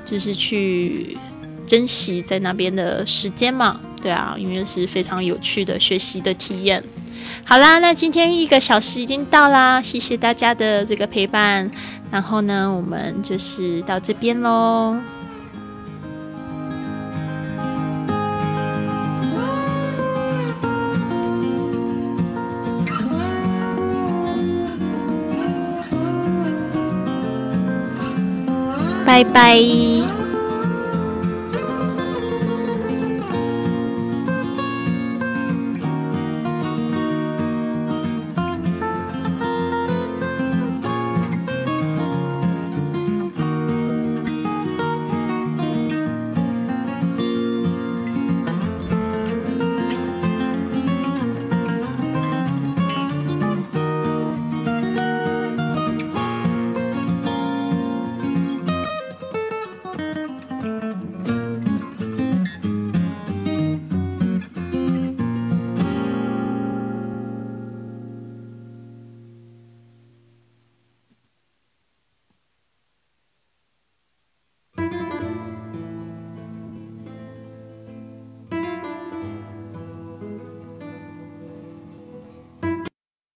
[0.05, 1.17] 就是去
[1.65, 3.79] 珍惜在那边的时间嘛。
[4.01, 6.83] 对啊，因为是非常有趣的学习的体验。
[7.43, 11.69] 好啦，那今天一个小时已经到啦，谢谢大家的这个陪伴。
[12.11, 14.97] 然后呢，我们就是到这边喽，
[29.05, 30.20] 拜拜。